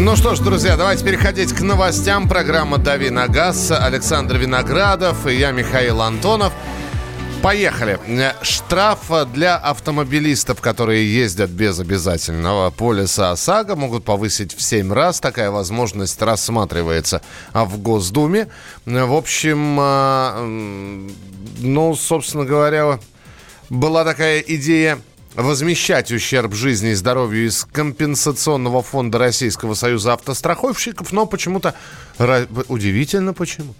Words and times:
Ну 0.00 0.14
что 0.14 0.36
ж, 0.36 0.38
друзья, 0.38 0.76
давайте 0.76 1.04
переходить 1.04 1.52
к 1.52 1.60
новостям. 1.60 2.28
Программа 2.28 2.78
«Дави 2.78 3.10
на 3.10 3.26
газ». 3.26 3.72
Александр 3.72 4.36
Виноградов 4.36 5.26
и 5.26 5.34
я, 5.34 5.50
Михаил 5.50 6.02
Антонов. 6.02 6.52
Поехали. 7.42 7.98
Штраф 8.40 9.10
для 9.34 9.56
автомобилистов, 9.56 10.60
которые 10.60 11.12
ездят 11.12 11.50
без 11.50 11.80
обязательного 11.80 12.70
полиса 12.70 13.32
ОСАГО, 13.32 13.74
могут 13.74 14.04
повысить 14.04 14.54
в 14.54 14.62
7 14.62 14.92
раз. 14.92 15.18
Такая 15.18 15.50
возможность 15.50 16.22
рассматривается 16.22 17.20
в 17.52 17.78
Госдуме. 17.78 18.46
В 18.86 19.12
общем, 19.12 19.78
а, 19.80 20.46
ну, 21.58 21.96
собственно 21.96 22.44
говоря, 22.44 23.00
была 23.68 24.04
такая 24.04 24.38
идея 24.38 25.00
возмещать 25.38 26.10
ущерб 26.10 26.52
жизни 26.52 26.90
и 26.90 26.94
здоровью 26.94 27.46
из 27.46 27.64
компенсационного 27.64 28.82
фонда 28.82 29.18
Российского 29.18 29.74
союза 29.74 30.14
автостраховщиков, 30.14 31.12
но 31.12 31.26
почему-то 31.26 31.74
удивительно 32.68 33.32
почему. 33.32 33.74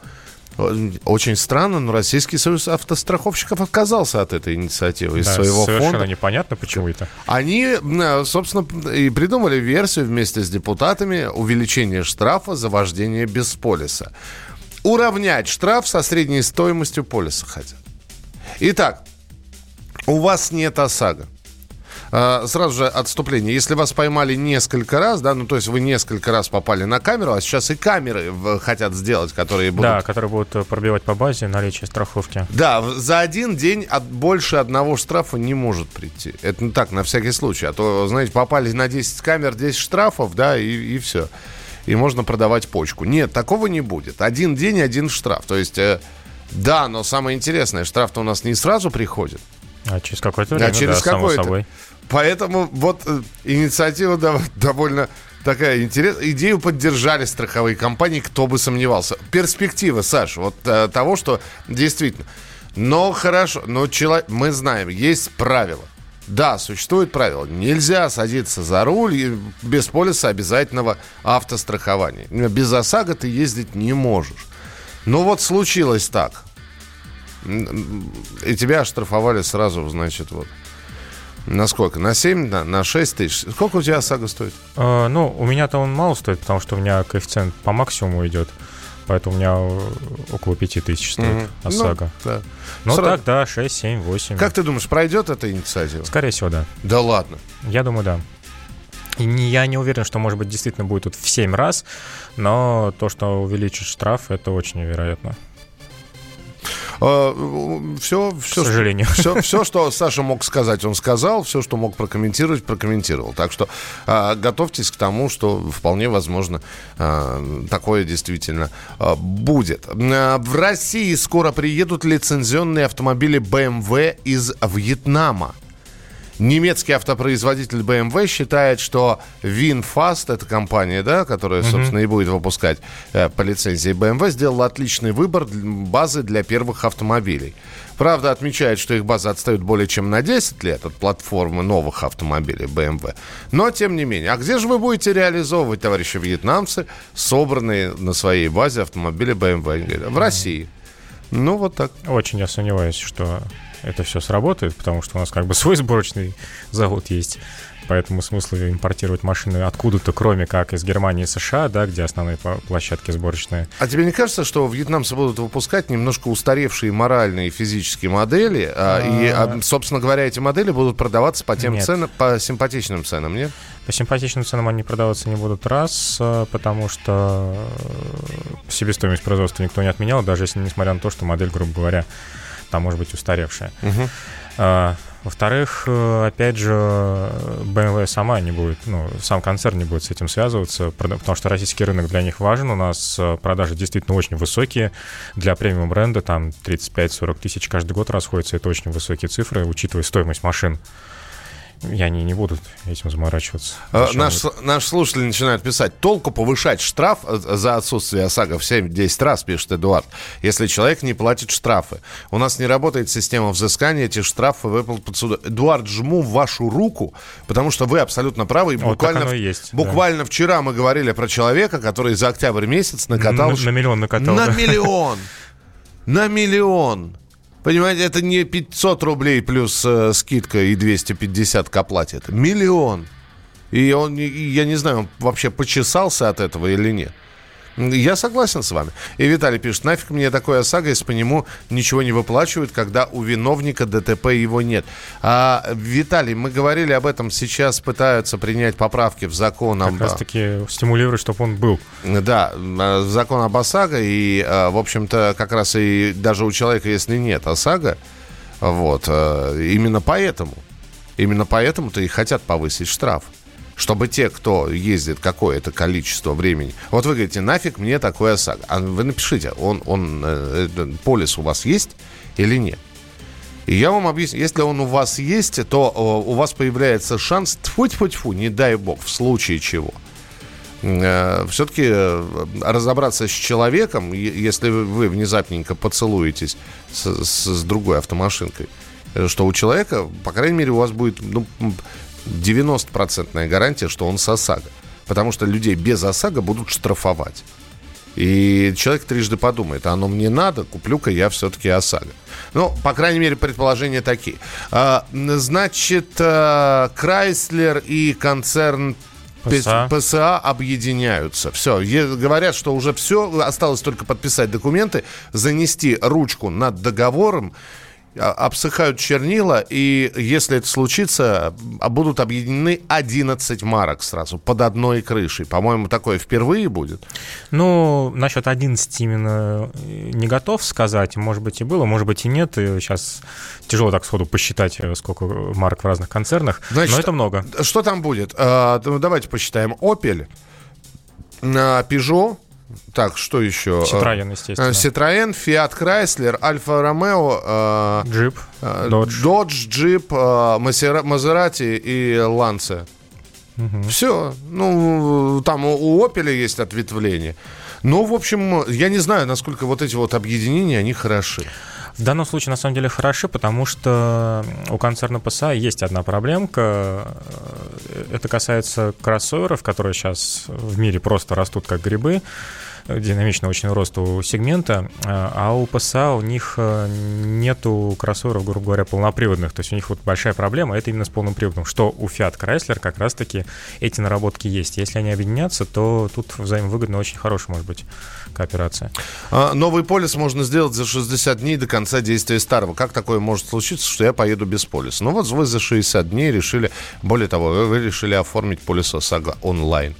Очень 1.05 1.37
странно, 1.37 1.81
но 1.81 1.93
Российский 1.93 2.39
союз 2.39 2.69
автостраховщиков 2.69 3.61
отказался 3.61 4.23
от 4.23 4.33
этой 4.33 4.55
инициативы 4.55 5.21
из 5.21 5.27
да, 5.27 5.35
своего 5.35 5.65
совершенно 5.65 5.79
фонда. 5.79 5.91
Совершенно 5.91 6.11
непонятно, 6.11 6.57
почему 6.57 6.89
это. 6.89 7.09
Они, 7.27 7.77
собственно, 8.25 8.67
и 8.91 9.11
придумали 9.11 9.57
версию 9.57 10.07
вместе 10.07 10.43
с 10.43 10.51
депутатами 10.51 11.27
увеличения 11.27 12.05
штрафа 12.05 12.55
за 12.55 12.69
вождение 12.69 13.27
без 13.27 13.55
полиса. 13.55 14.13
Уравнять 14.85 15.49
штраф 15.49 15.89
со 15.89 16.03
средней 16.03 16.43
стоимостью 16.43 17.03
полиса 17.05 17.47
хотят. 17.47 17.79
Итак, 18.61 19.05
у 20.07 20.19
вас 20.21 20.53
нет 20.53 20.79
ОСАГО. 20.79 21.27
А, 22.11 22.47
сразу 22.47 22.79
же 22.79 22.87
отступление. 22.87 23.55
Если 23.55 23.75
вас 23.75 23.93
поймали 23.93 24.35
несколько 24.35 24.99
раз, 24.99 25.21
да, 25.21 25.35
ну 25.35 25.47
то 25.47 25.57
есть 25.57 25.69
вы 25.69 25.81
несколько 25.81 26.33
раз 26.33 26.49
попали 26.49 26.85
на 26.85 27.01
камеру, 27.01 27.33
а 27.33 27.41
сейчас 27.41 27.71
и 27.71 27.77
камеры 27.77 28.33
хотят 28.61 28.95
сделать, 28.95 29.33
которые 29.33 29.71
будут... 29.71 29.83
Да, 29.83 30.03
которые 30.03 30.31
будут 30.31 30.57
э, 30.57 30.65
пробивать 30.65 31.03
по 31.03 31.15
базе 31.15 31.49
наличие 31.49 31.87
страховки. 31.87 32.47
Да, 32.51 32.83
за 32.83 33.21
один 33.21 33.57
день 33.57 33.85
от 33.85 34.05
больше 34.05 34.57
одного 34.57 34.97
штрафа 34.97 35.37
не 35.37 35.55
может 35.55 35.89
прийти. 35.89 36.35
Это 36.43 36.65
ну 36.65 36.73
так, 36.73 36.93
на 36.93 37.03
всякий 37.03 37.33
случай. 37.33 37.67
А 37.67 37.73
то, 37.73 38.09
знаете, 38.09 38.33
попали 38.33 38.73
на 38.73 38.89
10 38.89 39.21
камер, 39.21 39.55
10 39.55 39.77
штрафов, 39.77 40.35
да, 40.35 40.57
и, 40.57 40.67
и 40.67 40.99
все. 40.99 41.29
И 41.87 41.95
можно 41.95 42.25
продавать 42.25 42.69
почку. 42.69 43.05
Нет, 43.05 43.33
такого 43.33 43.67
не 43.67 43.81
будет. 43.81 44.23
Один 44.23 44.55
день, 44.55 44.81
один 44.81 45.09
штраф. 45.09 45.45
То 45.47 45.57
есть... 45.57 45.79
Э, 45.79 46.01
да, 46.51 46.89
но 46.89 47.03
самое 47.03 47.37
интересное, 47.37 47.85
штраф-то 47.85 48.21
у 48.21 48.25
нас 48.25 48.43
не 48.43 48.55
сразу 48.55 48.91
приходит. 48.91 49.41
А 49.91 50.01
через 50.01 50.21
какое-то 50.21 50.55
время, 50.55 50.71
а 50.71 50.73
через 50.73 51.03
да, 51.03 51.13
какое-то. 51.13 51.43
собой. 51.43 51.67
Поэтому 52.09 52.69
вот 52.73 53.03
э, 53.07 53.23
инициатива 53.45 54.19
довольно 54.57 55.09
такая 55.45 55.83
интересная. 55.83 56.31
Идею 56.31 56.59
поддержали 56.59 57.25
страховые 57.25 57.77
компании, 57.77 58.21
кто 58.21 58.47
бы 58.47 58.59
сомневался. 58.59 59.17
Перспектива, 59.31 60.03
Саша, 60.03 60.41
вот 60.41 60.55
э, 60.65 60.89
того, 60.93 61.17
что 61.17 61.41
действительно. 61.69 62.27
Но 62.77 63.13
хорошо, 63.13 63.63
но 63.67 63.87
человек, 63.87 64.27
мы 64.29 64.53
знаем, 64.53 64.89
есть 64.89 65.31
правила. 65.33 65.85
Да, 66.29 66.59
существует 66.59 67.11
правило. 67.11 67.47
Нельзя 67.47 68.11
садиться 68.11 68.63
за 68.63 68.85
руль 68.85 69.39
без 69.63 69.89
полиса 69.89 70.29
обязательного 70.29 70.99
автострахования. 71.25 72.27
Без 72.29 72.73
ОСАГО 72.73 73.15
ты 73.15 73.29
ездить 73.29 73.75
не 73.75 73.95
можешь. 73.95 74.47
Ну 75.07 75.23
вот 75.23 75.41
случилось 75.41 76.09
так. 76.09 76.45
И 78.45 78.57
тебя 78.57 78.81
оштрафовали 78.81 79.43
сразу, 79.43 79.89
значит, 79.89 80.31
вот. 80.31 80.47
На 81.47 81.67
сколько? 81.67 81.99
На 81.99 82.15
7, 82.15 82.49
на, 82.49 82.65
на 82.65 82.85
6 82.85 83.17
тысяч? 83.17 83.51
Сколько 83.51 83.77
у 83.77 83.83
тебя 83.83 83.99
ОСАГО 83.99 84.29
стоит? 84.29 84.53
Э, 84.77 85.09
ну, 85.09 85.35
у 85.39 85.47
меня-то 85.47 85.79
он 85.79 85.95
мало 85.95 86.15
стоит, 86.15 86.41
потому 86.41 86.61
что 86.61 86.77
у 86.77 86.79
меня 86.79 87.03
коэффициент 87.05 87.55
по 87.55 87.73
максимуму 87.73 88.27
идет. 88.27 88.49
Поэтому 89.07 89.37
у 89.37 89.39
меня 89.39 89.57
около 90.31 90.55
5 90.55 90.85
тысяч 90.85 91.15
стоит 91.15 91.27
mm-hmm. 91.27 91.49
ОСАГО. 91.65 92.11
Ну, 92.25 92.31
да. 92.31 92.43
Ну 92.85 92.95
Сразу... 92.95 93.11
так, 93.11 93.25
да, 93.25 93.47
6, 93.47 93.75
7, 93.75 94.01
8. 94.03 94.37
Как 94.37 94.53
ты 94.53 94.63
думаешь, 94.63 94.87
пройдет 94.87 95.31
эта 95.31 95.51
инициатива? 95.51 96.05
Скорее 96.05 96.31
всего, 96.31 96.51
да. 96.51 96.67
Да 96.83 97.01
ладно? 97.01 97.39
Я 97.63 97.83
думаю, 97.83 98.05
да. 98.05 98.21
И 99.17 99.25
не, 99.25 99.49
я 99.49 99.67
не 99.67 99.79
уверен, 99.79 100.05
что, 100.05 100.19
может 100.19 100.39
быть, 100.39 100.49
действительно 100.49 100.85
будет 100.85 101.05
тут 101.05 101.15
в 101.15 101.27
7 101.29 101.55
раз, 101.55 101.87
но 102.37 102.93
то, 102.99 103.09
что 103.09 103.43
увеличит 103.43 103.87
штраф, 103.87 104.31
это 104.31 104.51
очень 104.51 104.81
невероятно. 104.81 105.35
Все, 106.99 108.33
все, 108.41 108.63
К 108.63 108.67
сожалению. 108.67 109.07
Все, 109.07 109.41
все, 109.41 109.65
что 109.65 109.91
Саша 109.91 110.23
мог 110.23 110.45
сказать, 110.45 110.85
он 110.85 110.95
сказал. 110.95 111.43
Все, 111.45 111.63
что 111.63 111.77
мог 111.77 111.97
прокомментировать, 111.97 112.65
прокомментировал. 112.65 113.33
Так 113.33 113.53
что 113.53 113.69
а, 114.07 114.35
готовьтесь 114.35 114.91
к 114.91 114.97
тому, 114.97 115.29
что 115.29 115.59
вполне 115.71 116.09
возможно 116.09 116.61
а, 116.99 117.67
такое 117.71 118.05
действительно 118.05 118.71
а, 118.99 119.15
будет. 119.15 119.87
В 119.87 120.55
России 120.57 121.15
скоро 121.15 121.53
приедут 121.53 122.05
лицензионные 122.05 122.87
автомобили 122.87 123.41
BMW 123.41 124.17
из 124.25 124.53
Вьетнама. 124.61 125.55
Немецкий 126.39 126.93
автопроизводитель 126.93 127.81
BMW 127.81 128.27
считает, 128.27 128.79
что 128.81 129.21
VinFast, 129.43 130.33
эта 130.33 130.47
компания, 130.47 131.03
да, 131.03 131.25
которая, 131.25 131.63
собственно, 131.63 131.99
mm-hmm. 131.99 132.03
и 132.05 132.07
будет 132.07 132.29
выпускать 132.29 132.79
э, 133.13 133.29
по 133.29 133.43
лицензии 133.43 133.93
BMW, 133.93 134.31
сделала 134.31 134.67
отличный 134.67 135.13
выбор 135.13 135.47
базы 135.47 136.23
для 136.23 136.45
первых 136.45 136.85
автомобилей. 136.85 137.55
Правда, 137.97 138.31
отмечает, 138.31 138.79
что 138.79 138.95
их 138.95 139.05
база 139.05 139.31
отстает 139.31 139.63
более 139.63 139.89
чем 139.89 140.11
на 140.11 140.23
10 140.23 140.63
лет 140.63 140.87
от 140.87 140.95
платформы 140.95 141.65
новых 141.65 142.05
автомобилей 142.05 142.67
BMW. 142.67 143.17
Но, 143.51 143.71
тем 143.73 143.97
не 143.97 144.05
менее, 144.05 144.31
а 144.31 144.37
где 144.37 144.59
же 144.59 144.69
вы 144.69 144.79
будете 144.79 145.13
реализовывать, 145.13 145.81
товарищи 145.81 146.19
вьетнамцы, 146.19 146.87
собранные 147.15 147.95
на 147.95 148.13
своей 148.13 148.49
базе 148.49 148.83
автомобили 148.83 149.35
BMW? 149.35 150.09
В 150.09 150.19
России. 150.19 150.69
Ну, 151.33 151.57
вот 151.57 151.75
так. 151.75 151.91
Очень 152.07 152.39
я 152.39 152.47
сомневаюсь, 152.47 152.97
что 152.97 153.43
это 153.83 154.03
все 154.03 154.21
сработает, 154.21 154.75
потому 154.75 155.03
что 155.03 155.17
у 155.17 155.21
нас 155.21 155.31
как 155.31 155.47
бы 155.47 155.55
свой 155.55 155.77
сборочный 155.77 156.35
завод 156.71 157.07
есть. 157.11 157.39
Поэтому 157.89 158.21
смысла 158.21 158.57
импортировать 158.71 159.23
машины 159.23 159.63
откуда-то, 159.63 160.13
кроме 160.13 160.47
как 160.47 160.75
из 160.75 160.85
Германии 160.85 161.25
и 161.25 161.27
США, 161.27 161.69
да, 161.69 161.87
где 161.87 162.03
основные 162.03 162.37
площадки 162.37 163.11
сборочные. 163.11 163.67
А 163.79 163.89
тебе 163.89 164.05
не 164.05 164.13
кажется, 164.13 164.45
что 164.45 164.67
вьетнамцы 164.69 165.17
будут 165.17 165.39
выпускать 165.39 165.89
немножко 165.89 166.29
устаревшие 166.29 166.93
моральные 166.93 167.49
и 167.49 167.51
физические 167.51 168.11
модели, 168.11 168.71
а, 168.77 169.01
и, 169.01 169.29
а, 169.29 169.59
собственно 169.63 170.01
говоря, 170.01 170.25
эти 170.25 170.39
модели 170.39 170.71
будут 170.71 170.99
продаваться 170.99 171.45
по 171.45 171.57
тем 171.57 171.81
ценам, 171.81 172.11
по 172.19 172.39
симпатичным 172.39 173.05
ценам, 173.05 173.35
нет? 173.35 173.51
По 173.87 173.93
симпатичным 173.93 174.45
ценам 174.45 174.69
они 174.69 174.83
продаваться 174.83 175.31
не 175.31 175.37
будут 175.37 175.67
раз, 175.67 176.19
а, 176.21 176.45
потому 176.45 176.91
что 176.91 177.57
э, 177.89 178.69
себестоимость 178.69 179.23
производства 179.23 179.63
никто 179.63 179.83
не 179.83 179.89
отменял, 179.89 180.23
даже 180.23 180.45
если 180.45 180.59
несмотря 180.59 180.93
на 180.93 181.01
то, 181.01 181.09
что 181.09 181.25
модель, 181.25 181.49
грубо 181.49 181.73
говоря, 181.73 182.05
там 182.71 182.83
может 182.83 182.99
быть 182.99 183.13
устаревшая. 183.15 183.73
Угу. 183.83 184.09
А, 184.59 184.97
во-вторых, 185.25 185.85
э, 185.87 186.27
опять 186.29 186.57
же, 186.57 186.73
BMW 186.73 188.07
сама 188.07 188.41
не 188.41 188.53
будет, 188.53 188.79
ну, 188.87 189.09
сам 189.21 189.41
концерн 189.41 189.79
не 189.79 189.85
будет 189.85 190.05
с 190.05 190.11
этим 190.11 190.29
связываться, 190.29 190.91
потому 190.91 191.35
что 191.35 191.49
российский 191.49 191.85
рынок 191.85 192.09
для 192.09 192.23
них 192.23 192.41
важен. 192.41 192.71
У 192.71 192.77
нас 192.77 193.17
э, 193.19 193.37
продажи 193.43 193.75
действительно 193.75 194.17
очень 194.17 194.37
высокие. 194.37 194.93
Для 195.35 195.55
премиум 195.57 195.89
бренда 195.89 196.23
там 196.23 196.51
35-40 196.65 197.39
тысяч 197.41 197.69
каждый 197.69 197.93
год 197.93 198.11
расходятся. 198.11 198.57
Это 198.57 198.69
очень 198.69 198.91
высокие 198.91 199.29
цифры, 199.29 199.65
учитывая 199.65 200.05
стоимость 200.05 200.43
машин 200.43 200.79
и 201.83 202.03
они 202.03 202.25
не 202.25 202.35
будут 202.35 202.61
этим 202.87 203.11
заморачиваться. 203.11 203.75
А, 203.93 204.09
наш, 204.15 204.43
наш 204.63 204.87
слушатель 204.87 205.23
начинает 205.23 205.63
писать, 205.63 205.99
толку 206.01 206.31
повышать 206.31 206.81
штраф 206.81 207.21
э, 207.25 207.39
за 207.39 207.77
отсутствие 207.77 208.25
ОСАГО 208.25 208.59
в 208.59 208.63
7-10 208.63 209.25
раз, 209.25 209.45
пишет 209.45 209.73
Эдуард, 209.73 210.07
если 210.43 210.67
человек 210.67 211.03
не 211.03 211.15
платит 211.15 211.51
штрафы. 211.51 212.01
У 212.31 212.39
нас 212.39 212.59
не 212.59 212.67
работает 212.67 213.11
система 213.11 213.51
взыскания, 213.51 214.07
эти 214.07 214.23
штрафы 214.23 214.69
выплат 214.69 215.17
суда. 215.17 215.37
Эдуард, 215.45 215.87
жму 215.87 216.23
вашу 216.23 216.69
руку, 216.69 217.15
потому 217.47 217.71
что 217.71 217.87
вы 217.87 218.01
абсолютно 218.01 218.47
правы. 218.47 218.75
И 218.75 218.77
вот 218.77 218.93
буквально, 218.93 219.33
есть, 219.33 219.73
буквально 219.73 220.19
да. 220.19 220.25
вчера 220.25 220.63
мы 220.63 220.73
говорили 220.73 221.13
про 221.13 221.29
человека, 221.29 221.79
который 221.79 222.15
за 222.15 222.29
октябрь 222.29 222.67
месяц 222.67 223.09
накатал... 223.09 223.51
На, 223.51 223.57
на 223.57 223.71
миллион 223.71 224.01
накатал. 224.01 224.35
На 224.35 224.47
да. 224.47 224.53
миллион! 224.53 225.19
На 226.07 226.27
миллион! 226.27 227.15
Понимаете, 227.69 228.05
это 228.05 228.23
не 228.23 228.45
500 228.45 229.03
рублей 229.03 229.43
плюс 229.43 229.85
э, 229.85 230.15
скидка 230.15 230.59
и 230.59 230.75
250 230.75 231.69
к 231.69 231.77
оплате. 231.77 232.17
Это 232.17 232.33
миллион. 232.33 233.07
И 233.71 233.93
он, 233.93 234.17
я 234.17 234.65
не 234.65 234.77
знаю, 234.77 235.01
он 235.01 235.09
вообще 235.19 235.51
почесался 235.51 236.31
от 236.31 236.41
этого 236.41 236.69
или 236.69 236.91
нет. 236.93 237.13
Я 237.79 238.17
согласен 238.17 238.63
с 238.63 238.73
вами. 238.73 238.91
И 239.19 239.27
Виталий 239.27 239.59
пишет, 239.59 239.85
нафиг 239.85 240.11
мне 240.11 240.31
такое 240.31 240.61
ОСАГО, 240.61 240.89
если 240.89 241.05
по 241.05 241.13
нему 241.13 241.47
ничего 241.71 242.03
не 242.03 242.13
выплачивают, 242.13 242.73
когда 242.73 243.07
у 243.07 243.23
виновника 243.23 243.87
ДТП 243.87 244.27
его 244.27 244.63
нет. 244.63 244.85
А, 245.23 245.65
Виталий, 245.73 246.35
мы 246.35 246.51
говорили 246.51 246.93
об 246.93 247.07
этом, 247.07 247.31
сейчас 247.31 247.81
пытаются 247.81 248.37
принять 248.39 248.77
поправки 248.77 249.27
в 249.27 249.35
закон 249.35 249.83
об... 249.83 249.93
Как 249.93 250.01
раз 250.01 250.15
таки 250.15 250.61
стимулировать, 250.69 251.21
чтобы 251.21 251.45
он 251.45 251.57
был. 251.57 251.79
Да, 252.05 252.53
в 252.57 253.09
закон 253.09 253.43
об 253.43 253.57
ОСАГО, 253.57 254.01
и, 254.01 254.45
а, 254.47 254.71
в 254.71 254.77
общем-то, 254.77 255.35
как 255.39 255.53
раз 255.53 255.77
и 255.77 256.13
даже 256.15 256.45
у 256.45 256.53
человека, 256.53 256.89
если 256.89 257.17
нет 257.17 257.47
ОСАГО, 257.47 257.97
вот, 258.61 259.05
а, 259.07 259.57
именно 259.57 260.01
поэтому, 260.01 260.55
именно 261.17 261.47
поэтому-то 261.47 262.01
и 262.01 262.09
хотят 262.09 262.43
повысить 262.43 262.89
штраф 262.89 263.23
чтобы 263.79 264.09
те, 264.09 264.29
кто 264.29 264.69
ездит 264.69 265.21
какое-то 265.21 265.71
количество 265.71 266.35
времени... 266.35 266.75
Вот 266.91 267.07
вы 267.07 267.15
говорите, 267.15 267.41
нафиг 267.41 267.79
мне 267.79 268.01
такой 268.01 268.35
ОСАГО. 268.35 268.65
А 268.67 268.81
вы 268.81 269.05
напишите, 269.05 269.53
он, 269.53 269.83
он, 269.87 270.23
э, 270.25 270.69
полис 271.05 271.39
у 271.39 271.43
вас 271.43 271.65
есть 271.65 271.91
или 272.37 272.57
нет? 272.57 272.79
И 273.67 273.77
я 273.77 273.93
вам 273.93 274.09
объясню, 274.09 274.41
если 274.41 274.63
он 274.63 274.81
у 274.81 274.87
вас 274.87 275.21
есть, 275.21 275.61
то 275.69 275.93
э, 275.95 276.29
у 276.29 276.35
вас 276.35 276.55
появляется 276.55 277.19
шанс, 277.19 277.57
тьфу-тьфу-тьфу, 277.63 278.33
не 278.33 278.49
дай 278.49 278.75
бог, 278.75 279.01
в 279.01 279.09
случае 279.09 279.61
чего 279.61 279.95
э,– 280.83 281.47
все-таки 281.49 281.85
э, 281.87 282.47
разобраться 282.61 283.29
с 283.29 283.31
человеком, 283.31 284.13
если 284.13 284.71
вы 284.71 285.09
внезапненько 285.09 285.77
поцелуетесь 285.77 286.57
с, 286.91 287.25
с, 287.25 287.45
с 287.45 287.63
другой 287.63 287.99
автомашинкой, 287.99 288.69
что 289.29 289.47
у 289.47 289.53
человека, 289.53 290.09
по 290.25 290.33
крайней 290.33 290.57
мере, 290.57 290.73
у 290.73 290.77
вас 290.77 290.91
будет 290.91 291.21
ну, 291.21 291.47
90% 292.29 293.49
гарантия, 293.49 293.89
что 293.89 294.07
он 294.07 294.19
с 294.19 294.29
ОСАГО. 294.29 294.71
Потому 295.07 295.33
что 295.33 295.47
людей 295.47 295.75
без 295.75 296.05
ОСАГО 296.05 296.43
будут 296.43 296.71
штрафовать. 296.71 297.45
И 298.17 298.75
человек 298.77 299.05
трижды 299.05 299.37
подумает, 299.37 299.87
а 299.87 299.93
оно 299.93 300.09
мне 300.09 300.29
надо, 300.29 300.65
куплю-ка 300.65 301.11
я 301.11 301.29
все-таки 301.29 301.69
ОСАГО. 301.69 302.11
Ну, 302.53 302.75
по 302.83 302.93
крайней 302.93 303.21
мере, 303.21 303.37
предположения 303.37 304.01
такие. 304.01 304.39
А, 304.73 305.07
значит, 305.13 306.09
а, 306.19 306.91
Крайслер 306.97 307.79
и 307.79 308.15
концерн 308.15 308.97
ПСА. 309.45 309.89
ПСА 309.91 310.39
объединяются. 310.39 311.53
Все. 311.53 311.81
Говорят, 312.17 312.55
что 312.55 312.75
уже 312.75 312.93
все. 312.93 313.41
Осталось 313.41 313.83
только 313.83 314.05
подписать 314.05 314.51
документы, 314.51 315.05
занести 315.33 315.97
ручку 316.01 316.51
над 316.51 316.83
договором 316.83 317.55
обсыхают 318.19 318.99
чернила, 318.99 319.65
и 319.69 320.13
если 320.17 320.59
это 320.59 320.67
случится, 320.67 321.55
а, 321.81 321.89
будут 321.89 322.21
объединены 322.21 322.81
11 322.89 323.63
марок 323.63 324.03
сразу 324.03 324.39
под 324.39 324.61
одной 324.61 325.03
крышей. 325.03 325.47
По-моему, 325.47 325.89
такое 325.89 326.19
впервые 326.19 326.69
будет. 326.69 327.07
Ну, 327.51 328.11
насчет 328.15 328.47
11 328.47 329.01
именно 329.01 329.71
э, 329.75 330.11
не 330.13 330.27
готов 330.27 330.63
сказать. 330.63 331.17
Может 331.17 331.43
быть, 331.43 331.61
и 331.61 331.65
было, 331.65 331.85
может 331.85 332.07
быть, 332.07 332.25
и 332.25 332.29
нет. 332.29 332.59
И 332.59 332.81
сейчас 332.81 333.21
тяжело 333.67 333.91
так 333.91 334.05
сходу 334.05 334.27
посчитать, 334.27 334.81
э, 334.81 334.95
сколько 334.95 335.25
марок 335.25 335.85
в 335.85 335.87
разных 335.87 336.09
концернах, 336.09 336.61
Значит, 336.71 336.95
но 336.95 337.01
это 337.01 337.13
много. 337.13 337.45
Что 337.61 337.83
там 337.83 338.03
будет? 338.03 338.35
А, 338.37 338.79
давайте 338.79 339.29
посчитаем. 339.29 339.75
Opel, 339.81 340.27
Peugeot, 341.41 342.37
так, 342.93 343.17
что 343.17 343.41
еще? 343.41 343.85
Citroёn, 343.91 344.31
естественно. 344.33 344.71
Citroёn, 344.71 345.31
Fiat 345.35 345.73
Chrysler, 345.79 346.39
Альфа 346.43 346.83
Ромео, 346.83 348.05
Джип, 348.07 348.39
Dodge, 348.61 349.23
Dodge 349.23 349.69
Jeep, 349.69 350.09
Maserati 350.59 351.81
и 351.83 352.15
Lancia. 352.17 352.87
Угу. 353.57 353.89
Все. 353.89 354.35
Ну, 354.51 355.43
там 355.45 355.65
у 355.65 356.07
Opel 356.07 356.31
есть 356.31 356.61
ответвление. 356.61 357.35
Ну, 357.83 358.05
в 358.05 358.13
общем, 358.13 358.65
я 358.69 358.89
не 358.89 358.99
знаю, 358.99 359.27
насколько 359.27 359.67
вот 359.67 359.83
эти 359.83 359.97
вот 359.97 360.15
объединения, 360.15 360.79
они 360.79 360.93
хороши. 360.93 361.45
В 361.99 362.05
данном 362.05 362.25
случае, 362.25 362.53
на 362.53 362.57
самом 362.57 362.77
деле, 362.77 362.89
хороши, 362.89 363.27
потому 363.27 363.67
что 363.67 364.45
у 364.71 364.79
концерна 364.79 365.17
PSA 365.17 365.57
есть 365.57 365.83
одна 365.83 366.05
проблемка. 366.05 367.09
Это 368.13 368.29
касается 368.29 368.95
кроссоверов, 369.03 369.65
которые 369.65 369.95
сейчас 369.95 370.45
в 370.47 370.79
мире 370.79 371.01
просто 371.01 371.35
растут 371.35 371.67
как 371.67 371.83
грибы 371.83 372.23
динамичный 372.89 373.49
очень 373.49 373.69
рост 373.69 373.99
у 373.99 374.23
сегмента, 374.23 374.91
а 375.05 375.53
у 375.53 375.67
PSA 375.67 376.17
у 376.17 376.23
них 376.23 376.55
э, 376.57 376.89
нету 376.89 377.95
кроссоверов, 377.99 378.45
грубо 378.45 378.67
говоря, 378.67 378.85
полноприводных. 378.85 379.53
То 379.53 379.61
есть 379.61 379.73
у 379.73 379.75
них 379.75 379.91
вот 379.91 379.99
большая 380.05 380.33
проблема, 380.33 380.77
это 380.77 380.91
именно 380.91 381.05
с 381.05 381.09
полным 381.09 381.35
приводом, 381.35 381.65
что 381.65 381.95
у 381.97 382.07
Fiat 382.07 382.39
Chrysler 382.39 382.79
как 382.79 382.99
раз-таки 382.99 383.45
эти 383.81 384.01
наработки 384.01 384.49
есть. 384.49 384.79
Если 384.79 384.99
они 384.99 385.11
объединятся, 385.11 385.65
то 385.67 386.11
тут 386.15 386.39
взаимовыгодно 386.39 386.99
очень 386.99 387.19
хорошая 387.19 387.55
может 387.55 387.67
быть 387.67 387.85
кооперация. 388.35 388.91
А, 389.31 389.55
новый 389.55 389.85
полис 389.85 390.15
можно 390.15 390.45
сделать 390.45 390.75
за 390.75 390.85
60 390.85 391.39
дней 391.39 391.57
до 391.57 391.67
конца 391.67 392.01
действия 392.01 392.41
старого. 392.41 392.75
Как 392.75 392.93
такое 392.93 393.21
может 393.21 393.47
случиться, 393.47 393.89
что 393.89 394.05
я 394.05 394.13
поеду 394.13 394.47
без 394.47 394.65
полиса? 394.65 395.05
Ну 395.05 395.11
вот 395.13 395.27
вы 395.27 395.47
за 395.47 395.59
60 395.59 396.09
дней 396.11 396.31
решили, 396.31 396.71
более 397.03 397.29
того, 397.29 397.67
вы 397.67 397.79
решили 397.79 398.15
оформить 398.15 398.61
полис 398.61 398.95
ОСАГО 398.95 399.39
онлайн 399.43 399.95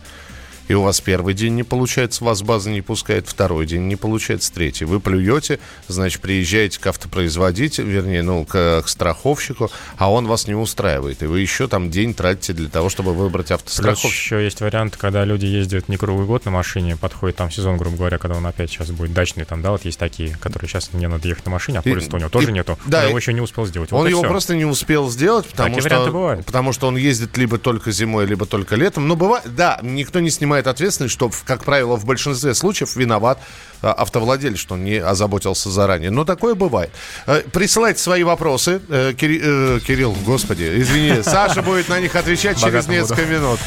и 0.69 0.75
у 0.75 0.83
вас 0.83 1.01
первый 1.01 1.35
день 1.35 1.55
не 1.55 1.63
получается, 1.63 2.23
вас 2.25 2.43
база 2.43 2.71
не 2.71 2.83
пускает, 2.83 3.27
второй 3.27 3.67
день 3.67 3.89
не 3.89 3.97
получается, 3.97 4.53
третий. 4.53 4.85
Вы 4.85 5.01
плюете, 5.01 5.59
значит, 5.89 6.21
приезжаете 6.21 6.79
к 6.79 6.87
автопроизводителю, 6.87 7.89
вернее, 7.89 8.23
ну, 8.23 8.45
к, 8.45 8.83
к 8.83 8.89
страховщику, 8.89 9.71
а 9.97 10.13
он 10.13 10.27
вас 10.27 10.47
не 10.47 10.55
устраивает. 10.55 11.23
И 11.23 11.27
вы 11.27 11.41
еще 11.41 11.69
там 11.69 11.91
день 11.91 12.15
тратите 12.15 12.53
для 12.53 12.69
того, 12.69 12.91
чтобы 12.91 13.15
выбрать 13.15 13.51
автостраховщика. 13.51 14.09
Плюс 14.09 14.15
еще 14.15 14.45
есть 14.45 14.61
вариант, 14.61 14.97
когда 14.97 15.25
люди 15.25 15.47
ездят 15.47 15.89
не 15.89 15.97
круглый 15.97 16.27
год 16.27 16.45
на 16.45 16.51
машине, 16.51 16.97
подходит 16.97 17.37
там 17.37 17.51
сезон, 17.51 17.79
грубо 17.79 17.97
говоря, 17.97 18.19
когда 18.19 18.37
он 18.37 18.47
опять 18.47 18.71
сейчас 18.71 18.91
будет 18.91 19.15
дачный, 19.15 19.45
там, 19.45 19.63
да, 19.63 19.71
вот 19.71 19.85
есть 19.85 19.99
такие, 19.99 20.37
которые 20.37 20.69
сейчас 20.69 20.93
не 20.93 21.09
надо 21.09 21.27
ехать 21.27 21.47
на 21.47 21.53
машине, 21.53 21.79
а 21.79 21.83
полис 21.83 22.09
у 22.13 22.17
него 22.19 22.29
тоже 22.29 22.51
и, 22.51 22.53
нету. 22.53 22.79
Да, 22.87 23.03
он 23.03 23.09
его 23.09 23.19
еще 23.19 23.33
не 23.33 23.41
успел 23.41 23.67
сделать. 23.67 23.91
Вот 23.91 24.01
он 24.01 24.09
его 24.09 24.21
все. 24.21 24.29
просто 24.29 24.55
не 24.55 24.67
успел 24.67 25.11
сделать, 25.11 25.47
потому 25.47 25.81
что, 25.81 26.43
потому 26.45 26.73
что 26.73 26.89
он 26.89 26.97
ездит 26.97 27.37
либо 27.39 27.59
только 27.59 27.91
зимой, 27.91 28.27
либо 28.27 28.45
только 28.45 28.77
летом. 28.77 29.09
Но 29.09 29.17
бывает, 29.17 29.45
да, 29.55 29.79
никто 29.83 30.21
не 30.21 30.31
снимает 30.31 30.58
принимает 30.59 30.67
ответственность, 30.67 31.15
что, 31.15 31.31
как 31.45 31.65
правило, 31.65 31.97
в 31.97 32.05
большинстве 32.05 32.55
случаев 32.55 32.97
виноват 32.97 33.39
а, 33.83 33.93
автовладелец, 33.93 34.59
что 34.59 34.75
он 34.75 34.85
не 34.85 34.97
озаботился 34.97 35.71
заранее. 35.71 36.11
Но 36.11 36.25
такое 36.25 36.55
бывает. 36.55 36.91
Э, 37.27 37.43
присылайте 37.53 38.01
свои 38.01 38.25
вопросы. 38.25 38.81
Э, 38.89 39.13
э, 39.13 39.81
Кирилл, 39.87 40.17
господи, 40.25 40.81
извини, 40.81 41.23
Саша 41.23 41.63
будет 41.63 41.89
на 41.89 42.01
них 42.01 42.15
отвечать 42.17 42.59
через 42.61 42.89
несколько 42.89 43.25
минут. 43.27 43.61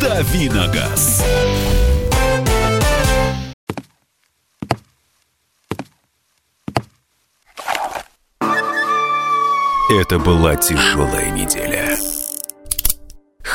Давиногаз. 0.00 1.24
Это 9.90 10.18
была 10.18 10.54
тяжелая 10.56 11.30
неделя 11.30 12.17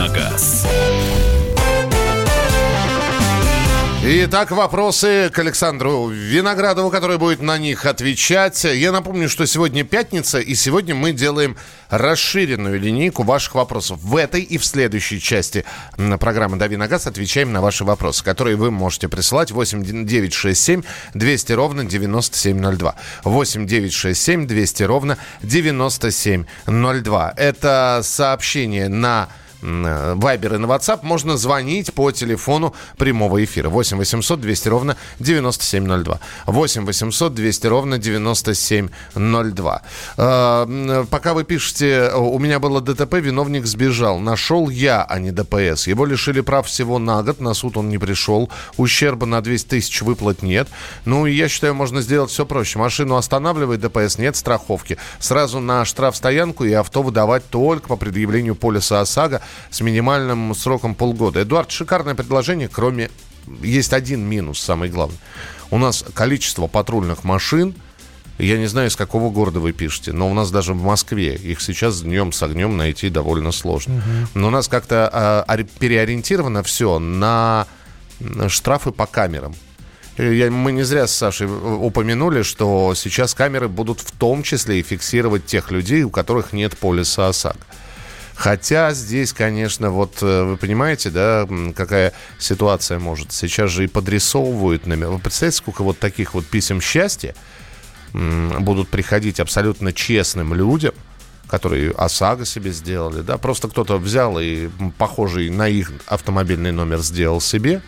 Давиногаз. 0.00 0.66
Итак, 4.02 4.50
вопросы 4.50 5.30
к 5.30 5.38
Александру 5.38 6.08
Виноградову, 6.08 6.88
который 6.88 7.18
будет 7.18 7.42
на 7.42 7.58
них 7.58 7.84
отвечать. 7.84 8.64
Я 8.64 8.92
напомню, 8.92 9.28
что 9.28 9.46
сегодня 9.46 9.84
пятница, 9.84 10.38
и 10.40 10.54
сегодня 10.54 10.94
мы 10.94 11.12
делаем 11.12 11.54
расширенную 11.90 12.80
линейку 12.80 13.24
ваших 13.24 13.56
вопросов. 13.56 14.00
В 14.00 14.16
этой 14.16 14.40
и 14.40 14.56
в 14.56 14.64
следующей 14.64 15.20
части 15.20 15.66
программы 16.18 16.56
«Дави 16.56 16.78
на 16.78 16.88
газ» 16.88 17.06
отвечаем 17.06 17.52
на 17.52 17.60
ваши 17.60 17.84
вопросы, 17.84 18.24
которые 18.24 18.56
вы 18.56 18.70
можете 18.70 19.08
присылать 19.08 19.50
8 19.50 20.06
967 20.06 20.82
200 21.12 21.52
ровно 21.52 21.84
9702. 21.84 22.94
8 23.24 23.66
967 23.66 24.46
200 24.46 24.82
ровно 24.84 25.18
9702. 25.42 27.34
Это 27.36 28.00
сообщение 28.02 28.88
на 28.88 29.28
Вайбер 29.62 30.54
и 30.54 30.58
на 30.58 30.66
WhatsApp 30.66 31.00
можно 31.02 31.36
звонить 31.36 31.92
по 31.92 32.10
телефону 32.12 32.74
прямого 32.96 33.42
эфира. 33.44 33.68
8 33.68 33.98
800 33.98 34.40
200 34.40 34.68
ровно 34.68 34.96
9702. 35.18 36.20
8 36.46 36.86
800 36.86 37.34
200 37.34 37.66
ровно 37.66 37.98
9702. 37.98 39.82
Э, 40.16 41.04
пока 41.10 41.34
вы 41.34 41.44
пишете, 41.44 42.10
у 42.14 42.38
меня 42.38 42.58
было 42.58 42.80
ДТП, 42.80 43.14
виновник 43.14 43.66
сбежал. 43.66 44.18
Нашел 44.18 44.68
я, 44.68 45.02
а 45.02 45.18
не 45.18 45.30
ДПС. 45.30 45.86
Его 45.86 46.06
лишили 46.06 46.40
прав 46.40 46.66
всего 46.66 46.98
на 46.98 47.22
год, 47.22 47.40
на 47.40 47.54
суд 47.54 47.76
он 47.76 47.88
не 47.88 47.98
пришел. 47.98 48.50
Ущерба 48.76 49.26
на 49.26 49.40
200 49.40 49.68
тысяч 49.68 50.02
выплат 50.02 50.42
нет. 50.42 50.68
Ну, 51.04 51.26
я 51.26 51.48
считаю, 51.48 51.74
можно 51.74 52.00
сделать 52.00 52.30
все 52.30 52.46
проще. 52.46 52.78
Машину 52.78 53.16
останавливает, 53.16 53.80
ДПС 53.80 54.18
нет 54.18 54.36
страховки. 54.36 54.96
Сразу 55.18 55.60
на 55.60 55.84
штрафстоянку 55.84 56.64
и 56.64 56.72
авто 56.72 57.02
выдавать 57.02 57.48
только 57.50 57.88
по 57.88 57.96
предъявлению 57.96 58.54
полиса 58.54 59.00
ОСАГО 59.00 59.42
с 59.70 59.80
минимальным 59.80 60.54
сроком 60.54 60.94
полгода. 60.94 61.42
Эдуард, 61.42 61.70
шикарное 61.70 62.14
предложение, 62.14 62.68
кроме... 62.68 63.10
Есть 63.62 63.92
один 63.92 64.20
минус, 64.20 64.60
самый 64.60 64.90
главный. 64.90 65.18
У 65.70 65.78
нас 65.78 66.04
количество 66.14 66.66
патрульных 66.66 67.24
машин, 67.24 67.74
я 68.38 68.58
не 68.58 68.66
знаю, 68.66 68.88
из 68.88 68.96
какого 68.96 69.30
города 69.30 69.60
вы 69.60 69.72
пишете, 69.72 70.12
но 70.12 70.30
у 70.30 70.34
нас 70.34 70.50
даже 70.50 70.72
в 70.72 70.82
Москве 70.82 71.34
их 71.34 71.60
сейчас 71.60 72.02
днем 72.02 72.32
с 72.32 72.42
огнем 72.42 72.76
найти 72.76 73.08
довольно 73.08 73.52
сложно. 73.52 73.96
Угу. 73.96 74.28
Но 74.34 74.48
у 74.48 74.50
нас 74.50 74.68
как-то 74.68 75.44
э, 75.46 75.64
переориентировано 75.78 76.62
все 76.62 76.98
на 76.98 77.66
штрафы 78.48 78.92
по 78.92 79.06
камерам. 79.06 79.54
Я, 80.16 80.50
мы 80.50 80.72
не 80.72 80.82
зря 80.82 81.06
с 81.06 81.14
Сашей 81.14 81.46
упомянули, 81.46 82.42
что 82.42 82.94
сейчас 82.94 83.34
камеры 83.34 83.68
будут 83.68 84.00
в 84.00 84.10
том 84.12 84.42
числе 84.42 84.80
и 84.80 84.82
фиксировать 84.82 85.46
тех 85.46 85.70
людей, 85.70 86.02
у 86.02 86.10
которых 86.10 86.52
нет 86.52 86.76
полиса 86.76 87.28
ОСАГО. 87.28 87.58
Хотя 88.40 88.94
здесь, 88.94 89.34
конечно, 89.34 89.90
вот 89.90 90.22
э, 90.22 90.44
вы 90.44 90.56
понимаете, 90.56 91.10
да, 91.10 91.46
какая 91.76 92.14
ситуация 92.38 92.98
может. 92.98 93.32
Сейчас 93.32 93.70
же 93.70 93.84
и 93.84 93.86
подрисовывают 93.86 94.86
номер. 94.86 95.08
Вы 95.08 95.18
представляете, 95.18 95.58
сколько 95.58 95.82
вот 95.82 95.98
таких 95.98 96.32
вот 96.32 96.46
писем 96.46 96.80
счастья 96.80 97.34
будут 98.14 98.88
приходить 98.88 99.40
абсолютно 99.40 99.92
честным 99.92 100.54
людям, 100.54 100.94
которые 101.48 101.90
ОСАГО 101.90 102.46
себе 102.46 102.72
сделали, 102.72 103.20
да, 103.20 103.36
просто 103.36 103.68
кто-то 103.68 103.98
взял 103.98 104.40
и 104.40 104.70
похожий 104.96 105.50
на 105.50 105.68
их 105.68 105.92
автомобильный 106.06 106.72
номер 106.72 107.00
сделал 107.00 107.42
себе, 107.42 107.82